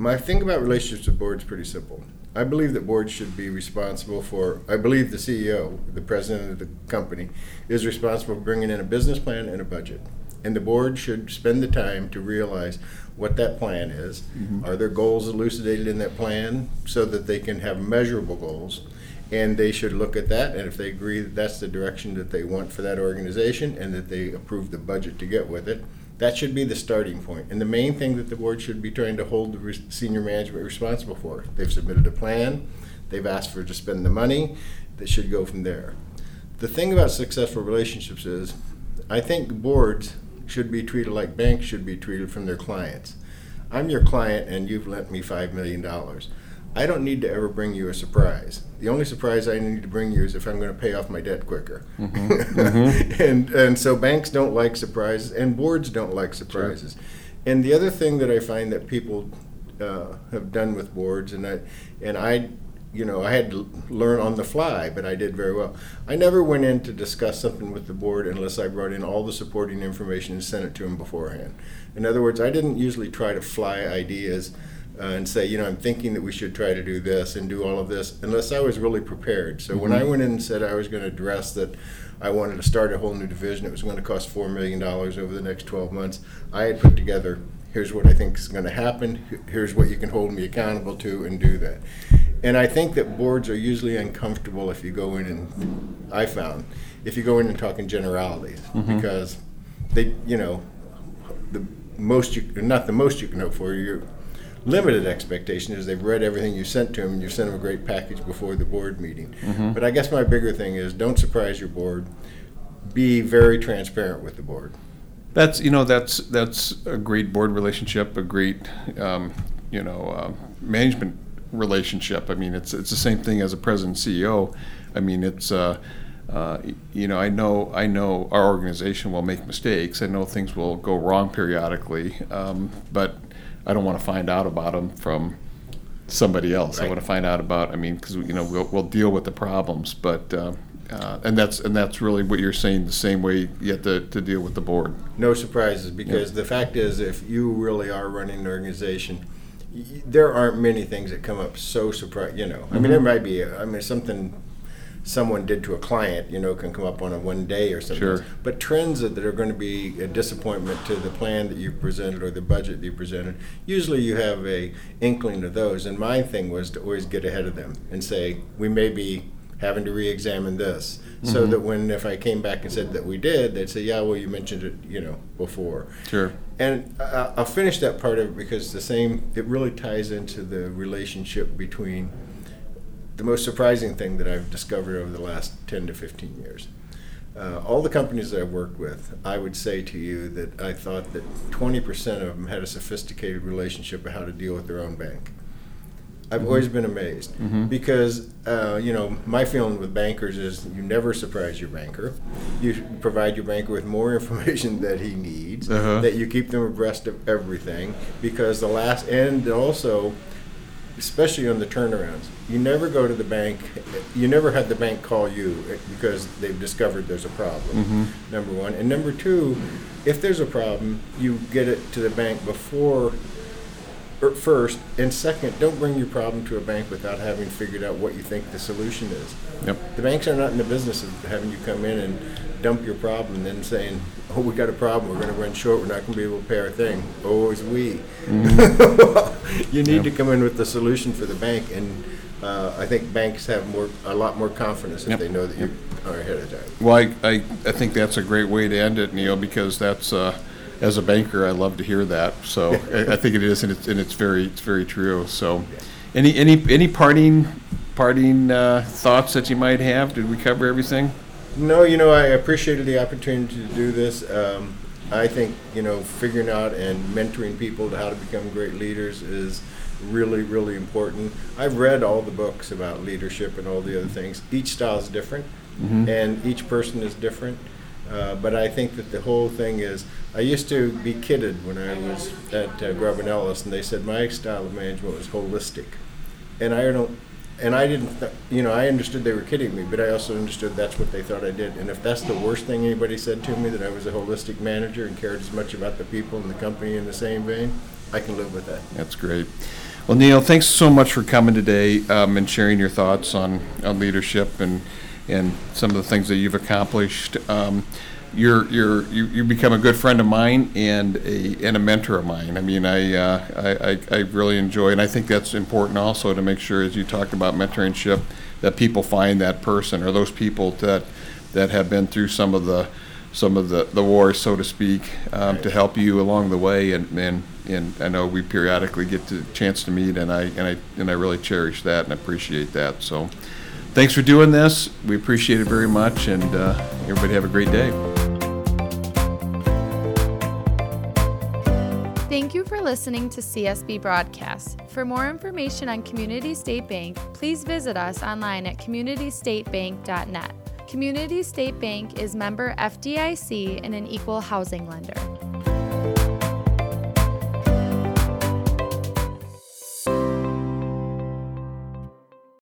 My 0.00 0.16
thing 0.16 0.40
about 0.40 0.62
relationships 0.62 1.08
with 1.08 1.18
boards 1.18 1.42
pretty 1.42 1.64
simple. 1.64 2.04
I 2.32 2.44
believe 2.44 2.72
that 2.74 2.86
boards 2.86 3.10
should 3.10 3.36
be 3.36 3.50
responsible 3.50 4.22
for. 4.22 4.60
I 4.68 4.76
believe 4.76 5.10
the 5.10 5.16
CEO, 5.16 5.76
the 5.92 6.00
president 6.00 6.52
of 6.52 6.58
the 6.60 6.68
company, 6.86 7.30
is 7.68 7.84
responsible 7.84 8.36
for 8.36 8.40
bringing 8.40 8.70
in 8.70 8.78
a 8.78 8.84
business 8.84 9.18
plan 9.18 9.48
and 9.48 9.60
a 9.60 9.64
budget. 9.64 10.00
And 10.44 10.54
the 10.54 10.60
board 10.60 11.00
should 11.00 11.32
spend 11.32 11.64
the 11.64 11.66
time 11.66 12.10
to 12.10 12.20
realize 12.20 12.78
what 13.16 13.34
that 13.38 13.58
plan 13.58 13.90
is. 13.90 14.20
Mm-hmm. 14.20 14.64
Are 14.66 14.76
there 14.76 14.88
goals 14.88 15.26
elucidated 15.26 15.88
in 15.88 15.98
that 15.98 16.16
plan 16.16 16.70
so 16.86 17.04
that 17.04 17.26
they 17.26 17.40
can 17.40 17.58
have 17.58 17.80
measurable 17.80 18.36
goals? 18.36 18.82
And 19.32 19.56
they 19.56 19.72
should 19.72 19.92
look 19.92 20.14
at 20.14 20.28
that, 20.28 20.54
and 20.56 20.68
if 20.68 20.76
they 20.76 20.88
agree 20.88 21.20
that 21.20 21.34
that's 21.34 21.58
the 21.58 21.66
direction 21.66 22.14
that 22.14 22.30
they 22.30 22.44
want 22.44 22.72
for 22.72 22.82
that 22.82 23.00
organization 23.00 23.76
and 23.76 23.92
that 23.94 24.08
they 24.08 24.32
approve 24.32 24.70
the 24.70 24.78
budget 24.78 25.18
to 25.18 25.26
get 25.26 25.48
with 25.48 25.68
it, 25.68 25.84
that 26.18 26.36
should 26.36 26.54
be 26.54 26.64
the 26.64 26.76
starting 26.76 27.22
point. 27.22 27.46
And 27.50 27.60
the 27.60 27.64
main 27.64 27.94
thing 27.94 28.16
that 28.16 28.28
the 28.28 28.36
board 28.36 28.60
should 28.60 28.82
be 28.82 28.90
trying 28.90 29.16
to 29.16 29.24
hold 29.24 29.52
the 29.52 29.58
res- 29.58 29.82
senior 29.88 30.20
management 30.20 30.64
responsible 30.64 31.14
for. 31.14 31.44
They've 31.56 31.72
submitted 31.72 32.06
a 32.06 32.10
plan, 32.10 32.68
they've 33.08 33.26
asked 33.26 33.52
for 33.52 33.62
to 33.62 33.74
spend 33.74 34.04
the 34.04 34.10
money, 34.10 34.56
that 34.96 35.08
should 35.08 35.30
go 35.30 35.46
from 35.46 35.62
there. 35.62 35.94
The 36.58 36.68
thing 36.68 36.92
about 36.92 37.12
successful 37.12 37.62
relationships 37.62 38.26
is, 38.26 38.54
I 39.08 39.20
think 39.20 39.52
boards 39.52 40.16
should 40.46 40.72
be 40.72 40.82
treated 40.82 41.12
like 41.12 41.36
banks 41.36 41.64
should 41.64 41.86
be 41.86 41.96
treated 41.96 42.32
from 42.32 42.46
their 42.46 42.56
clients. 42.56 43.14
I'm 43.70 43.90
your 43.90 44.02
client 44.02 44.48
and 44.48 44.68
you've 44.68 44.88
lent 44.88 45.10
me 45.10 45.22
$5 45.22 45.52
million. 45.52 45.82
I 46.78 46.86
don't 46.86 47.02
need 47.02 47.22
to 47.22 47.28
ever 47.28 47.48
bring 47.48 47.74
you 47.74 47.88
a 47.88 47.94
surprise. 47.94 48.62
The 48.78 48.88
only 48.88 49.04
surprise 49.04 49.48
I 49.48 49.58
need 49.58 49.82
to 49.82 49.88
bring 49.88 50.12
you 50.12 50.22
is 50.22 50.36
if 50.36 50.46
I'm 50.46 50.60
going 50.60 50.72
to 50.72 50.80
pay 50.80 50.92
off 50.92 51.10
my 51.10 51.20
debt 51.20 51.44
quicker. 51.44 51.84
and 51.98 53.50
and 53.50 53.76
so 53.76 53.96
banks 53.96 54.30
don't 54.30 54.54
like 54.54 54.76
surprises, 54.76 55.32
and 55.32 55.56
boards 55.56 55.90
don't 55.90 56.14
like 56.14 56.34
surprises. 56.34 56.94
And 57.44 57.64
the 57.64 57.74
other 57.74 57.90
thing 57.90 58.18
that 58.18 58.30
I 58.30 58.38
find 58.38 58.72
that 58.72 58.86
people 58.86 59.28
uh, 59.80 60.18
have 60.30 60.52
done 60.52 60.76
with 60.76 60.94
boards, 60.94 61.32
and 61.32 61.44
I 61.44 61.62
and 62.00 62.16
I, 62.16 62.50
you 62.92 63.04
know, 63.04 63.24
I 63.24 63.32
had 63.32 63.50
to 63.50 63.68
learn 63.90 64.20
on 64.20 64.36
the 64.36 64.44
fly, 64.44 64.88
but 64.88 65.04
I 65.04 65.16
did 65.16 65.36
very 65.36 65.56
well. 65.56 65.74
I 66.06 66.14
never 66.14 66.44
went 66.44 66.64
in 66.64 66.78
to 66.84 66.92
discuss 66.92 67.40
something 67.40 67.72
with 67.72 67.88
the 67.88 67.92
board 67.92 68.28
unless 68.28 68.56
I 68.56 68.68
brought 68.68 68.92
in 68.92 69.02
all 69.02 69.26
the 69.26 69.32
supporting 69.32 69.82
information 69.82 70.34
and 70.34 70.44
sent 70.44 70.64
it 70.64 70.76
to 70.76 70.84
them 70.84 70.96
beforehand. 70.96 71.56
In 71.96 72.06
other 72.06 72.22
words, 72.22 72.40
I 72.40 72.50
didn't 72.50 72.78
usually 72.78 73.10
try 73.10 73.32
to 73.32 73.42
fly 73.42 73.80
ideas 73.80 74.52
uh, 75.00 75.04
and 75.04 75.28
say, 75.28 75.46
you 75.46 75.58
know, 75.58 75.66
I'm 75.66 75.76
thinking 75.76 76.14
that 76.14 76.22
we 76.22 76.32
should 76.32 76.54
try 76.54 76.74
to 76.74 76.82
do 76.82 77.00
this 77.00 77.36
and 77.36 77.48
do 77.48 77.64
all 77.64 77.78
of 77.78 77.88
this, 77.88 78.18
unless 78.22 78.52
I 78.52 78.60
was 78.60 78.78
really 78.78 79.00
prepared. 79.00 79.60
So 79.60 79.76
when 79.76 79.92
I 79.92 80.02
went 80.02 80.22
in 80.22 80.32
and 80.32 80.42
said 80.42 80.62
I 80.62 80.74
was 80.74 80.88
going 80.88 81.02
to 81.02 81.08
address 81.08 81.54
that 81.54 81.74
I 82.20 82.30
wanted 82.30 82.56
to 82.56 82.62
start 82.62 82.92
a 82.92 82.98
whole 82.98 83.14
new 83.14 83.26
division, 83.26 83.66
it 83.66 83.70
was 83.70 83.82
going 83.82 83.96
to 83.96 84.02
cost 84.02 84.34
$4 84.34 84.52
million 84.52 84.82
over 84.82 85.32
the 85.32 85.42
next 85.42 85.66
12 85.66 85.92
months, 85.92 86.20
I 86.52 86.64
had 86.64 86.80
put 86.80 86.96
together 86.96 87.38
here's 87.72 87.92
what 87.92 88.06
I 88.06 88.12
think 88.14 88.38
is 88.38 88.48
going 88.48 88.64
to 88.64 88.70
happen, 88.70 89.44
here's 89.48 89.74
what 89.74 89.88
you 89.88 89.96
can 89.96 90.08
hold 90.08 90.32
me 90.32 90.44
accountable 90.44 90.96
to, 90.96 91.24
and 91.26 91.38
do 91.38 91.58
that. 91.58 91.78
And 92.42 92.56
I 92.56 92.66
think 92.66 92.94
that 92.94 93.18
boards 93.18 93.48
are 93.48 93.54
usually 93.56 93.96
uncomfortable 93.96 94.70
if 94.70 94.82
you 94.82 94.90
go 94.90 95.16
in 95.16 95.26
and, 95.26 96.08
I 96.10 96.26
found, 96.26 96.64
if 97.04 97.16
you 97.16 97.22
go 97.22 97.38
in 97.38 97.46
and 97.48 97.58
talk 97.58 97.78
in 97.78 97.88
generalities, 97.88 98.60
because 98.96 99.36
they, 99.92 100.14
you 100.26 100.36
know, 100.38 100.62
the 101.52 101.64
most 101.98 102.34
you, 102.34 102.42
not 102.62 102.86
the 102.86 102.92
most 102.92 103.20
you 103.20 103.28
can 103.28 103.40
hope 103.40 103.54
for, 103.54 103.74
your 103.74 104.02
limited 104.66 105.06
expectation 105.06 105.74
is 105.74 105.86
they've 105.86 106.02
read 106.02 106.22
everything 106.22 106.54
you 106.54 106.64
sent 106.64 106.94
to 106.94 107.02
them 107.02 107.14
and 107.14 107.22
you 107.22 107.28
sent 107.28 107.50
them 107.50 107.58
a 107.58 107.62
great 107.62 107.84
package 107.86 108.24
before 108.26 108.56
the 108.56 108.64
board 108.64 109.00
meeting. 109.00 109.34
But 109.72 109.84
I 109.84 109.90
guess 109.90 110.10
my 110.12 110.24
bigger 110.24 110.52
thing 110.52 110.74
is 110.74 110.92
don't 110.92 111.18
surprise 111.18 111.60
your 111.60 111.68
board. 111.68 112.06
Be 112.92 113.20
very 113.20 113.58
transparent 113.58 114.22
with 114.22 114.36
the 114.36 114.42
board. 114.42 114.74
That's 115.34 115.60
you 115.60 115.70
know 115.70 115.84
that's 115.84 116.18
that's 116.18 116.84
a 116.86 116.96
great 116.96 117.32
board 117.32 117.52
relationship, 117.52 118.16
a 118.16 118.22
great 118.22 118.68
um, 118.98 119.32
you 119.70 119.82
know 119.82 120.00
uh, 120.10 120.32
management 120.60 121.18
relationship. 121.52 122.30
I 122.30 122.34
mean, 122.34 122.54
it's 122.54 122.74
it's 122.74 122.90
the 122.90 122.96
same 122.96 123.18
thing 123.18 123.40
as 123.40 123.52
a 123.52 123.56
president 123.56 123.96
CEO. 123.96 124.54
I 124.94 125.00
mean, 125.00 125.22
it's 125.22 125.52
uh, 125.52 125.78
uh, 126.30 126.58
you 126.92 127.08
know 127.08 127.18
I 127.18 127.28
know 127.28 127.70
I 127.74 127.86
know 127.86 128.28
our 128.32 128.48
organization 128.48 129.12
will 129.12 129.22
make 129.22 129.46
mistakes. 129.46 130.02
I 130.02 130.06
know 130.06 130.24
things 130.24 130.56
will 130.56 130.76
go 130.76 130.96
wrong 130.96 131.30
periodically, 131.30 132.16
um, 132.30 132.70
but 132.92 133.16
I 133.68 133.74
don't 133.74 133.84
want 133.84 133.98
to 133.98 134.04
find 134.04 134.28
out 134.30 134.46
about 134.46 134.72
them 134.72 134.90
from 134.96 135.36
somebody 136.08 136.54
else. 136.54 136.80
I 136.80 136.88
want 136.88 136.98
to 136.98 137.06
find 137.06 137.26
out 137.26 137.38
about. 137.38 137.70
I 137.70 137.76
mean, 137.76 137.96
because 137.96 138.16
you 138.16 138.32
know 138.32 138.42
we'll, 138.44 138.68
we'll 138.72 138.82
deal 138.82 139.10
with 139.10 139.24
the 139.24 139.32
problems, 139.32 139.94
but. 139.94 140.32
Uh, 140.34 140.52
uh, 140.90 141.20
and 141.22 141.36
that's 141.36 141.60
and 141.60 141.76
that's 141.76 142.00
really 142.00 142.22
what 142.22 142.38
you're 142.38 142.50
saying. 142.50 142.86
The 142.86 142.92
same 142.92 143.20
way 143.20 143.50
you 143.60 143.72
have 143.72 143.82
to, 143.82 144.06
to 144.06 144.20
deal 144.22 144.40
with 144.40 144.54
the 144.54 144.62
board. 144.62 144.94
No 145.18 145.34
surprises, 145.34 145.90
because 145.90 146.32
the 146.32 146.46
fact 146.46 146.76
is, 146.76 146.98
if 146.98 147.28
you 147.28 147.52
really 147.52 147.90
are 147.90 148.08
running 148.08 148.40
an 148.40 148.46
organization, 148.46 149.26
y- 149.70 149.84
there 150.06 150.32
aren't 150.32 150.58
many 150.58 150.84
things 150.84 151.10
that 151.10 151.22
come 151.22 151.38
up 151.38 151.58
so 151.58 151.90
surprise. 151.90 152.32
You 152.36 152.46
know, 152.46 152.68
I 152.70 152.78
mean, 152.78 152.90
there 152.90 153.00
might 153.02 153.22
be. 153.22 153.44
I 153.44 153.66
mean, 153.66 153.82
something 153.82 154.32
someone 155.02 155.46
did 155.46 155.64
to 155.64 155.74
a 155.74 155.78
client, 155.78 156.30
you 156.30 156.38
know, 156.38 156.54
can 156.54 156.72
come 156.72 156.84
up 156.84 157.00
on 157.02 157.12
a 157.12 157.18
one 157.18 157.46
day 157.46 157.72
or 157.72 157.80
something. 157.80 157.98
Sure. 157.98 158.24
But 158.42 158.60
trends 158.60 159.00
that 159.00 159.18
are 159.18 159.32
going 159.32 159.48
to 159.48 159.54
be 159.54 160.00
a 160.02 160.06
disappointment 160.06 160.84
to 160.86 160.96
the 160.96 161.10
plan 161.10 161.48
that 161.48 161.56
you 161.56 161.72
presented 161.72 162.22
or 162.22 162.30
the 162.30 162.42
budget 162.42 162.80
that 162.80 162.86
you 162.86 162.92
presented, 162.92 163.36
usually 163.66 164.00
you 164.00 164.16
have 164.16 164.46
a 164.46 164.72
inkling 165.00 165.44
of 165.44 165.54
those. 165.54 165.86
And 165.86 165.98
my 165.98 166.22
thing 166.22 166.50
was 166.50 166.70
to 166.70 166.80
always 166.80 167.06
get 167.06 167.24
ahead 167.24 167.46
of 167.46 167.56
them 167.56 167.74
and 167.90 168.02
say, 168.04 168.40
we 168.58 168.68
may 168.68 168.90
be 168.90 169.24
having 169.58 169.84
to 169.84 169.90
re-examine 169.90 170.56
this, 170.56 171.00
so 171.24 171.42
mm-hmm. 171.42 171.50
that 171.50 171.60
when 171.60 171.90
if 171.90 172.06
I 172.06 172.16
came 172.16 172.40
back 172.40 172.62
and 172.62 172.72
said 172.72 172.92
that 172.92 173.04
we 173.04 173.18
did, 173.18 173.56
they'd 173.56 173.68
say, 173.68 173.80
yeah, 173.80 174.00
well, 174.02 174.16
you 174.16 174.28
mentioned 174.28 174.62
it, 174.62 174.74
you 174.88 175.00
know, 175.00 175.18
before. 175.36 175.88
Sure. 176.08 176.32
And 176.60 176.94
I- 177.00 177.32
I'll 177.36 177.44
finish 177.44 177.80
that 177.80 177.98
part 177.98 178.20
of 178.20 178.28
it 178.28 178.36
because 178.36 178.72
the 178.72 178.80
same, 178.80 179.32
it 179.34 179.44
really 179.46 179.72
ties 179.72 180.12
into 180.12 180.42
the 180.42 180.70
relationship 180.70 181.56
between 181.56 182.12
the 183.18 183.24
most 183.24 183.44
surprising 183.44 183.96
thing 183.96 184.16
that 184.16 184.28
I've 184.28 184.50
discovered 184.50 184.96
over 184.96 185.10
the 185.10 185.20
last 185.20 185.66
10 185.66 185.88
to 185.88 185.94
15 185.94 186.36
years. 186.40 186.68
Uh, 187.36 187.60
all 187.66 187.82
the 187.82 187.88
companies 187.88 188.30
that 188.30 188.40
I've 188.40 188.52
worked 188.52 188.78
with, 188.78 189.16
I 189.24 189.38
would 189.38 189.56
say 189.56 189.82
to 189.82 189.98
you 189.98 190.28
that 190.30 190.60
I 190.60 190.72
thought 190.72 191.12
that 191.12 191.24
20% 191.50 192.22
of 192.22 192.36
them 192.36 192.46
had 192.46 192.62
a 192.62 192.66
sophisticated 192.66 193.42
relationship 193.42 194.06
of 194.06 194.12
how 194.12 194.24
to 194.24 194.32
deal 194.32 194.54
with 194.54 194.66
their 194.66 194.80
own 194.80 194.94
bank. 194.94 195.32
I've 196.30 196.44
always 196.44 196.68
been 196.68 196.84
amazed 196.84 197.34
because 197.70 198.30
uh, 198.46 198.78
you 198.82 198.92
know 198.92 199.16
my 199.24 199.46
feeling 199.46 199.78
with 199.78 199.94
bankers 199.94 200.36
is 200.36 200.66
you 200.66 200.82
never 200.82 201.14
surprise 201.14 201.58
your 201.58 201.70
banker. 201.70 202.14
You 202.60 202.84
provide 203.00 203.34
your 203.34 203.46
banker 203.46 203.72
with 203.72 203.86
more 203.86 204.14
information 204.20 204.82
that 204.82 205.00
he 205.00 205.14
needs. 205.14 205.70
Uh-huh. 205.70 206.02
That 206.02 206.16
you 206.16 206.26
keep 206.26 206.50
them 206.50 206.62
abreast 206.62 207.06
of 207.06 207.26
everything 207.26 207.94
because 208.20 208.60
the 208.60 208.68
last 208.68 209.08
and 209.08 209.48
also, 209.48 210.12
especially 210.98 211.48
on 211.48 211.60
the 211.60 211.66
turnarounds, 211.66 212.26
you 212.48 212.58
never 212.58 212.88
go 212.88 213.06
to 213.06 213.14
the 213.14 213.24
bank. 213.24 213.60
You 214.14 214.28
never 214.28 214.52
had 214.52 214.68
the 214.68 214.74
bank 214.74 215.02
call 215.02 215.28
you 215.28 215.78
because 215.90 216.26
they've 216.38 216.58
discovered 216.58 217.06
there's 217.06 217.24
a 217.24 217.30
problem. 217.30 218.12
Number 218.30 218.52
one, 218.52 218.74
and 218.74 218.88
number 218.88 219.12
two, 219.12 219.56
if 220.04 220.20
there's 220.20 220.40
a 220.40 220.46
problem, 220.46 221.00
you 221.18 221.38
get 221.52 221.68
it 221.68 221.92
to 221.92 222.00
the 222.00 222.10
bank 222.10 222.44
before 222.44 223.12
er, 224.22 224.32
first, 224.32 224.78
and 224.96 225.14
second, 225.14 225.58
don't 225.60 225.78
bring 225.78 225.96
your 225.96 226.08
problem 226.08 226.44
to 226.46 226.56
a 226.56 226.60
bank 226.60 226.90
without 226.90 227.18
having 227.18 227.48
figured 227.48 227.84
out 227.84 227.96
what 227.96 228.14
you 228.14 228.22
think 228.22 228.50
the 228.50 228.58
solution 228.58 229.08
is. 229.08 229.34
Yep. 229.66 229.96
The 229.96 230.02
banks 230.02 230.26
are 230.26 230.34
not 230.34 230.50
in 230.50 230.58
the 230.58 230.64
business 230.64 231.02
of 231.02 231.24
having 231.24 231.50
you 231.50 231.58
come 231.64 231.84
in 231.84 231.98
and 231.98 232.18
dump 232.62 232.84
your 232.84 232.94
problem 232.94 233.36
and 233.36 233.46
then 233.46 233.62
saying, 233.62 234.00
"Oh, 234.34 234.40
we 234.40 234.54
got 234.54 234.68
a 234.68 234.72
problem. 234.72 235.10
We're 235.10 235.20
going 235.22 235.34
to 235.34 235.40
run 235.40 235.52
short. 235.54 235.80
We're 235.80 235.86
not 235.86 236.00
going 236.06 236.12
to 236.12 236.16
be 236.16 236.24
able 236.24 236.40
to 236.40 236.46
pay 236.46 236.58
our 236.58 236.70
thing." 236.70 237.02
Oh, 237.24 237.50
it's 237.50 237.62
we. 237.62 238.00
you 239.72 239.82
need 239.82 240.04
to 240.04 240.10
come 240.10 240.30
in 240.30 240.42
with 240.42 240.56
the 240.56 240.66
solution 240.66 241.12
for 241.12 241.26
the 241.26 241.34
bank, 241.34 241.70
and 241.72 242.04
uh, 242.42 242.74
I 242.78 242.86
think 242.86 243.12
banks 243.12 243.46
have 243.46 243.68
more, 243.70 243.88
a 244.04 244.14
lot 244.14 244.36
more 244.36 244.48
confidence 244.48 245.04
if 245.04 245.10
Yep. 245.10 245.18
they 245.18 245.28
know 245.28 245.46
that 245.46 245.58
you 245.58 245.70
are 246.06 246.20
ahead 246.20 246.36
of 246.36 246.50
time. 246.50 246.60
Well, 246.80 246.96
I, 246.96 247.28
I, 247.28 247.34
I 247.66 247.72
think 247.72 247.92
that's 247.92 248.16
a 248.16 248.22
great 248.22 248.48
way 248.48 248.68
to 248.68 248.78
end 248.78 248.98
it, 248.98 249.12
Neil, 249.12 249.36
because 249.36 249.78
that's, 249.78 250.12
uh, 250.12 250.38
as 250.80 250.96
a 250.96 251.02
banker, 251.02 251.46
I 251.46 251.50
love 251.50 251.76
to 251.78 251.84
hear 251.84 252.04
that. 252.04 252.34
So 252.44 252.74
I, 252.92 253.14
I 253.14 253.16
think 253.16 253.34
it 253.34 253.42
is, 253.42 253.62
and 253.64 253.72
it's, 253.72 253.88
and 253.88 253.98
it's 253.98 254.12
very, 254.12 254.44
it's 254.44 254.60
very 254.60 254.84
true. 254.84 255.26
So, 255.26 255.64
any, 256.14 256.34
any, 256.36 256.62
any 256.70 256.86
parting, 256.88 257.48
parting 257.96 258.50
uh, 258.50 258.84
thoughts 258.86 259.32
that 259.32 259.50
you 259.50 259.56
might 259.56 259.80
have? 259.80 260.14
Did 260.14 260.30
we 260.30 260.36
cover 260.36 260.66
everything? 260.66 261.10
No, 261.56 261.82
you 261.82 261.96
know, 261.96 262.10
I 262.10 262.26
appreciated 262.26 262.86
the 262.86 263.00
opportunity 263.00 263.56
to 263.66 263.74
do 263.74 263.90
this. 263.92 264.28
Um, 264.30 264.74
I 265.10 265.26
think, 265.26 265.56
you 265.74 265.82
know, 265.82 266.00
figuring 266.00 266.48
out 266.50 266.74
and 266.74 267.02
mentoring 267.14 267.58
people 267.58 267.90
to 267.90 267.96
how 267.96 268.10
to 268.10 268.14
become 268.14 268.50
great 268.50 268.74
leaders 268.74 269.22
is 269.22 269.62
really, 270.10 270.42
really 270.42 270.76
important. 270.76 271.32
I've 271.58 271.78
read 271.78 272.02
all 272.02 272.22
the 272.22 272.30
books 272.30 272.70
about 272.70 273.02
leadership 273.02 273.58
and 273.58 273.66
all 273.66 273.80
the 273.80 273.98
other 273.98 274.08
things. 274.08 274.42
Each 274.52 274.68
style 274.68 274.98
is 274.98 275.08
different, 275.08 275.46
and 276.08 276.44
each 276.44 276.68
person 276.68 277.02
is 277.02 277.14
different. 277.14 277.58
Uh, 278.10 278.34
but 278.36 278.54
I 278.54 278.68
think 278.68 278.96
that 278.96 279.10
the 279.10 279.20
whole 279.22 279.48
thing 279.48 279.80
is, 279.80 280.04
I 280.34 280.40
used 280.40 280.68
to 280.70 280.92
be 280.98 281.14
kidded 281.14 281.66
when 281.66 281.78
I 281.78 281.94
was 281.98 282.32
at 282.52 282.82
uh, 282.82 282.92
Grubb 282.92 283.18
and 283.18 283.28
Ellis, 283.28 283.64
and 283.64 283.72
they 283.72 283.82
said 283.82 284.04
my 284.04 284.28
style 284.28 284.66
of 284.66 284.74
management 284.74 285.16
was 285.16 285.28
holistic, 285.28 285.86
and 286.60 286.74
I 286.74 286.90
don't, 286.92 287.18
and 287.60 287.74
I 287.74 287.86
didn't, 287.86 288.18
th- 288.18 288.32
you 288.50 288.62
know, 288.62 288.72
I 288.72 288.88
understood 288.88 289.24
they 289.24 289.32
were 289.32 289.42
kidding 289.42 289.74
me, 289.74 289.82
but 289.82 290.00
I 290.00 290.10
also 290.10 290.36
understood 290.36 290.76
that's 290.76 290.98
what 290.98 291.10
they 291.10 291.22
thought 291.22 291.44
I 291.44 291.50
did. 291.50 291.76
And 291.76 291.90
if 291.90 292.02
that's 292.02 292.22
the 292.22 292.34
worst 292.34 292.66
thing 292.66 292.84
anybody 292.84 293.18
said 293.18 293.42
to 293.44 293.56
me, 293.56 293.68
that 293.70 293.82
I 293.82 293.90
was 293.90 294.06
a 294.06 294.12
holistic 294.12 294.60
manager 294.60 295.06
and 295.06 295.16
cared 295.16 295.40
as 295.40 295.52
much 295.52 295.74
about 295.74 295.98
the 295.98 296.04
people 296.04 296.38
and 296.38 296.48
the 296.48 296.54
company 296.54 296.96
in 296.96 297.04
the 297.04 297.12
same 297.12 297.42
vein, 297.42 297.72
I 298.12 298.20
can 298.20 298.36
live 298.36 298.54
with 298.54 298.66
that. 298.66 298.80
That's 298.90 299.14
great. 299.14 299.46
Well, 300.06 300.16
Neil, 300.16 300.40
thanks 300.40 300.66
so 300.66 300.88
much 300.88 301.12
for 301.12 301.22
coming 301.22 301.54
today 301.54 302.06
um, 302.08 302.36
and 302.36 302.48
sharing 302.48 302.78
your 302.78 302.88
thoughts 302.88 303.34
on, 303.34 303.60
on 303.84 303.98
leadership 303.98 304.60
and, 304.60 304.80
and 305.28 305.52
some 305.74 305.90
of 305.90 305.96
the 305.96 306.02
things 306.02 306.28
that 306.28 306.36
you've 306.36 306.54
accomplished. 306.54 307.36
Um, 307.50 307.84
you're, 308.34 308.66
you're, 308.66 309.02
you, 309.04 309.24
you 309.26 309.44
become 309.44 309.72
a 309.72 309.78
good 309.78 309.96
friend 309.96 310.20
of 310.20 310.26
mine 310.26 310.70
and 310.74 311.16
a, 311.16 311.56
and 311.64 311.76
a 311.76 311.80
mentor 311.80 312.18
of 312.18 312.26
mine. 312.26 312.56
I 312.56 312.60
mean, 312.60 312.84
I, 312.84 313.14
uh, 313.14 313.44
I, 313.56 313.90
I, 313.90 313.98
I 314.10 314.20
really 314.20 314.58
enjoy, 314.58 314.90
and 314.90 315.00
I 315.00 315.06
think 315.06 315.26
that's 315.26 315.54
important 315.54 315.98
also 315.98 316.34
to 316.34 316.42
make 316.42 316.58
sure, 316.58 316.82
as 316.82 316.96
you 316.96 317.04
talked 317.04 317.32
about 317.32 317.54
mentorship, 317.54 318.20
that 318.60 318.76
people 318.76 319.02
find 319.02 319.40
that 319.40 319.62
person 319.62 320.02
or 320.02 320.12
those 320.12 320.30
people 320.30 320.72
that, 320.72 321.04
that 321.52 321.70
have 321.70 321.88
been 321.88 322.06
through 322.06 322.28
some 322.28 322.54
of 322.54 322.66
the, 322.66 322.88
some 323.32 323.56
of 323.56 323.68
the, 323.68 323.84
the 323.84 324.02
wars, 324.02 324.40
so 324.40 324.56
to 324.56 324.64
speak, 324.64 325.02
um, 325.32 325.60
to 325.62 325.70
help 325.70 325.96
you 325.96 326.20
along 326.20 326.50
the 326.50 326.58
way. 326.58 326.92
And, 326.92 327.18
and, 327.18 327.42
and 327.68 327.94
I 328.00 328.08
know 328.08 328.26
we 328.26 328.42
periodically 328.42 329.04
get 329.04 329.26
the 329.26 329.44
chance 329.52 329.84
to 329.84 329.90
meet, 329.90 330.16
and 330.16 330.32
I, 330.32 330.42
and 330.42 330.62
I, 330.62 330.76
and 330.96 331.10
I 331.10 331.14
really 331.14 331.38
cherish 331.38 331.82
that 331.82 332.04
and 332.04 332.12
appreciate 332.12 332.72
that. 332.72 333.02
So 333.02 333.28
thanks 333.94 334.14
for 334.14 334.22
doing 334.22 334.50
this. 334.50 334.90
We 335.06 335.16
appreciate 335.16 335.60
it 335.60 335.66
very 335.66 335.88
much, 335.88 336.28
and 336.28 336.42
uh, 336.54 336.78
everybody 337.02 337.34
have 337.34 337.44
a 337.44 337.48
great 337.48 337.70
day. 337.70 337.90
Listening 342.88 343.28
to 343.28 343.42
CSB 343.42 344.00
Broadcast. 344.00 344.80
For 344.88 345.04
more 345.04 345.28
information 345.28 345.90
on 345.90 346.02
Community 346.04 346.54
State 346.54 346.88
Bank, 346.88 347.18
please 347.34 347.62
visit 347.62 347.98
us 347.98 348.22
online 348.22 348.64
at 348.64 348.78
communitystatebank.net. 348.78 350.88
Community 350.88 351.42
State 351.42 351.78
Bank 351.80 352.18
is 352.18 352.34
member 352.34 352.74
FDIC 352.78 353.80
and 353.84 353.94
an 353.94 354.06
equal 354.06 354.40
housing 354.40 354.88
lender. 354.88 355.67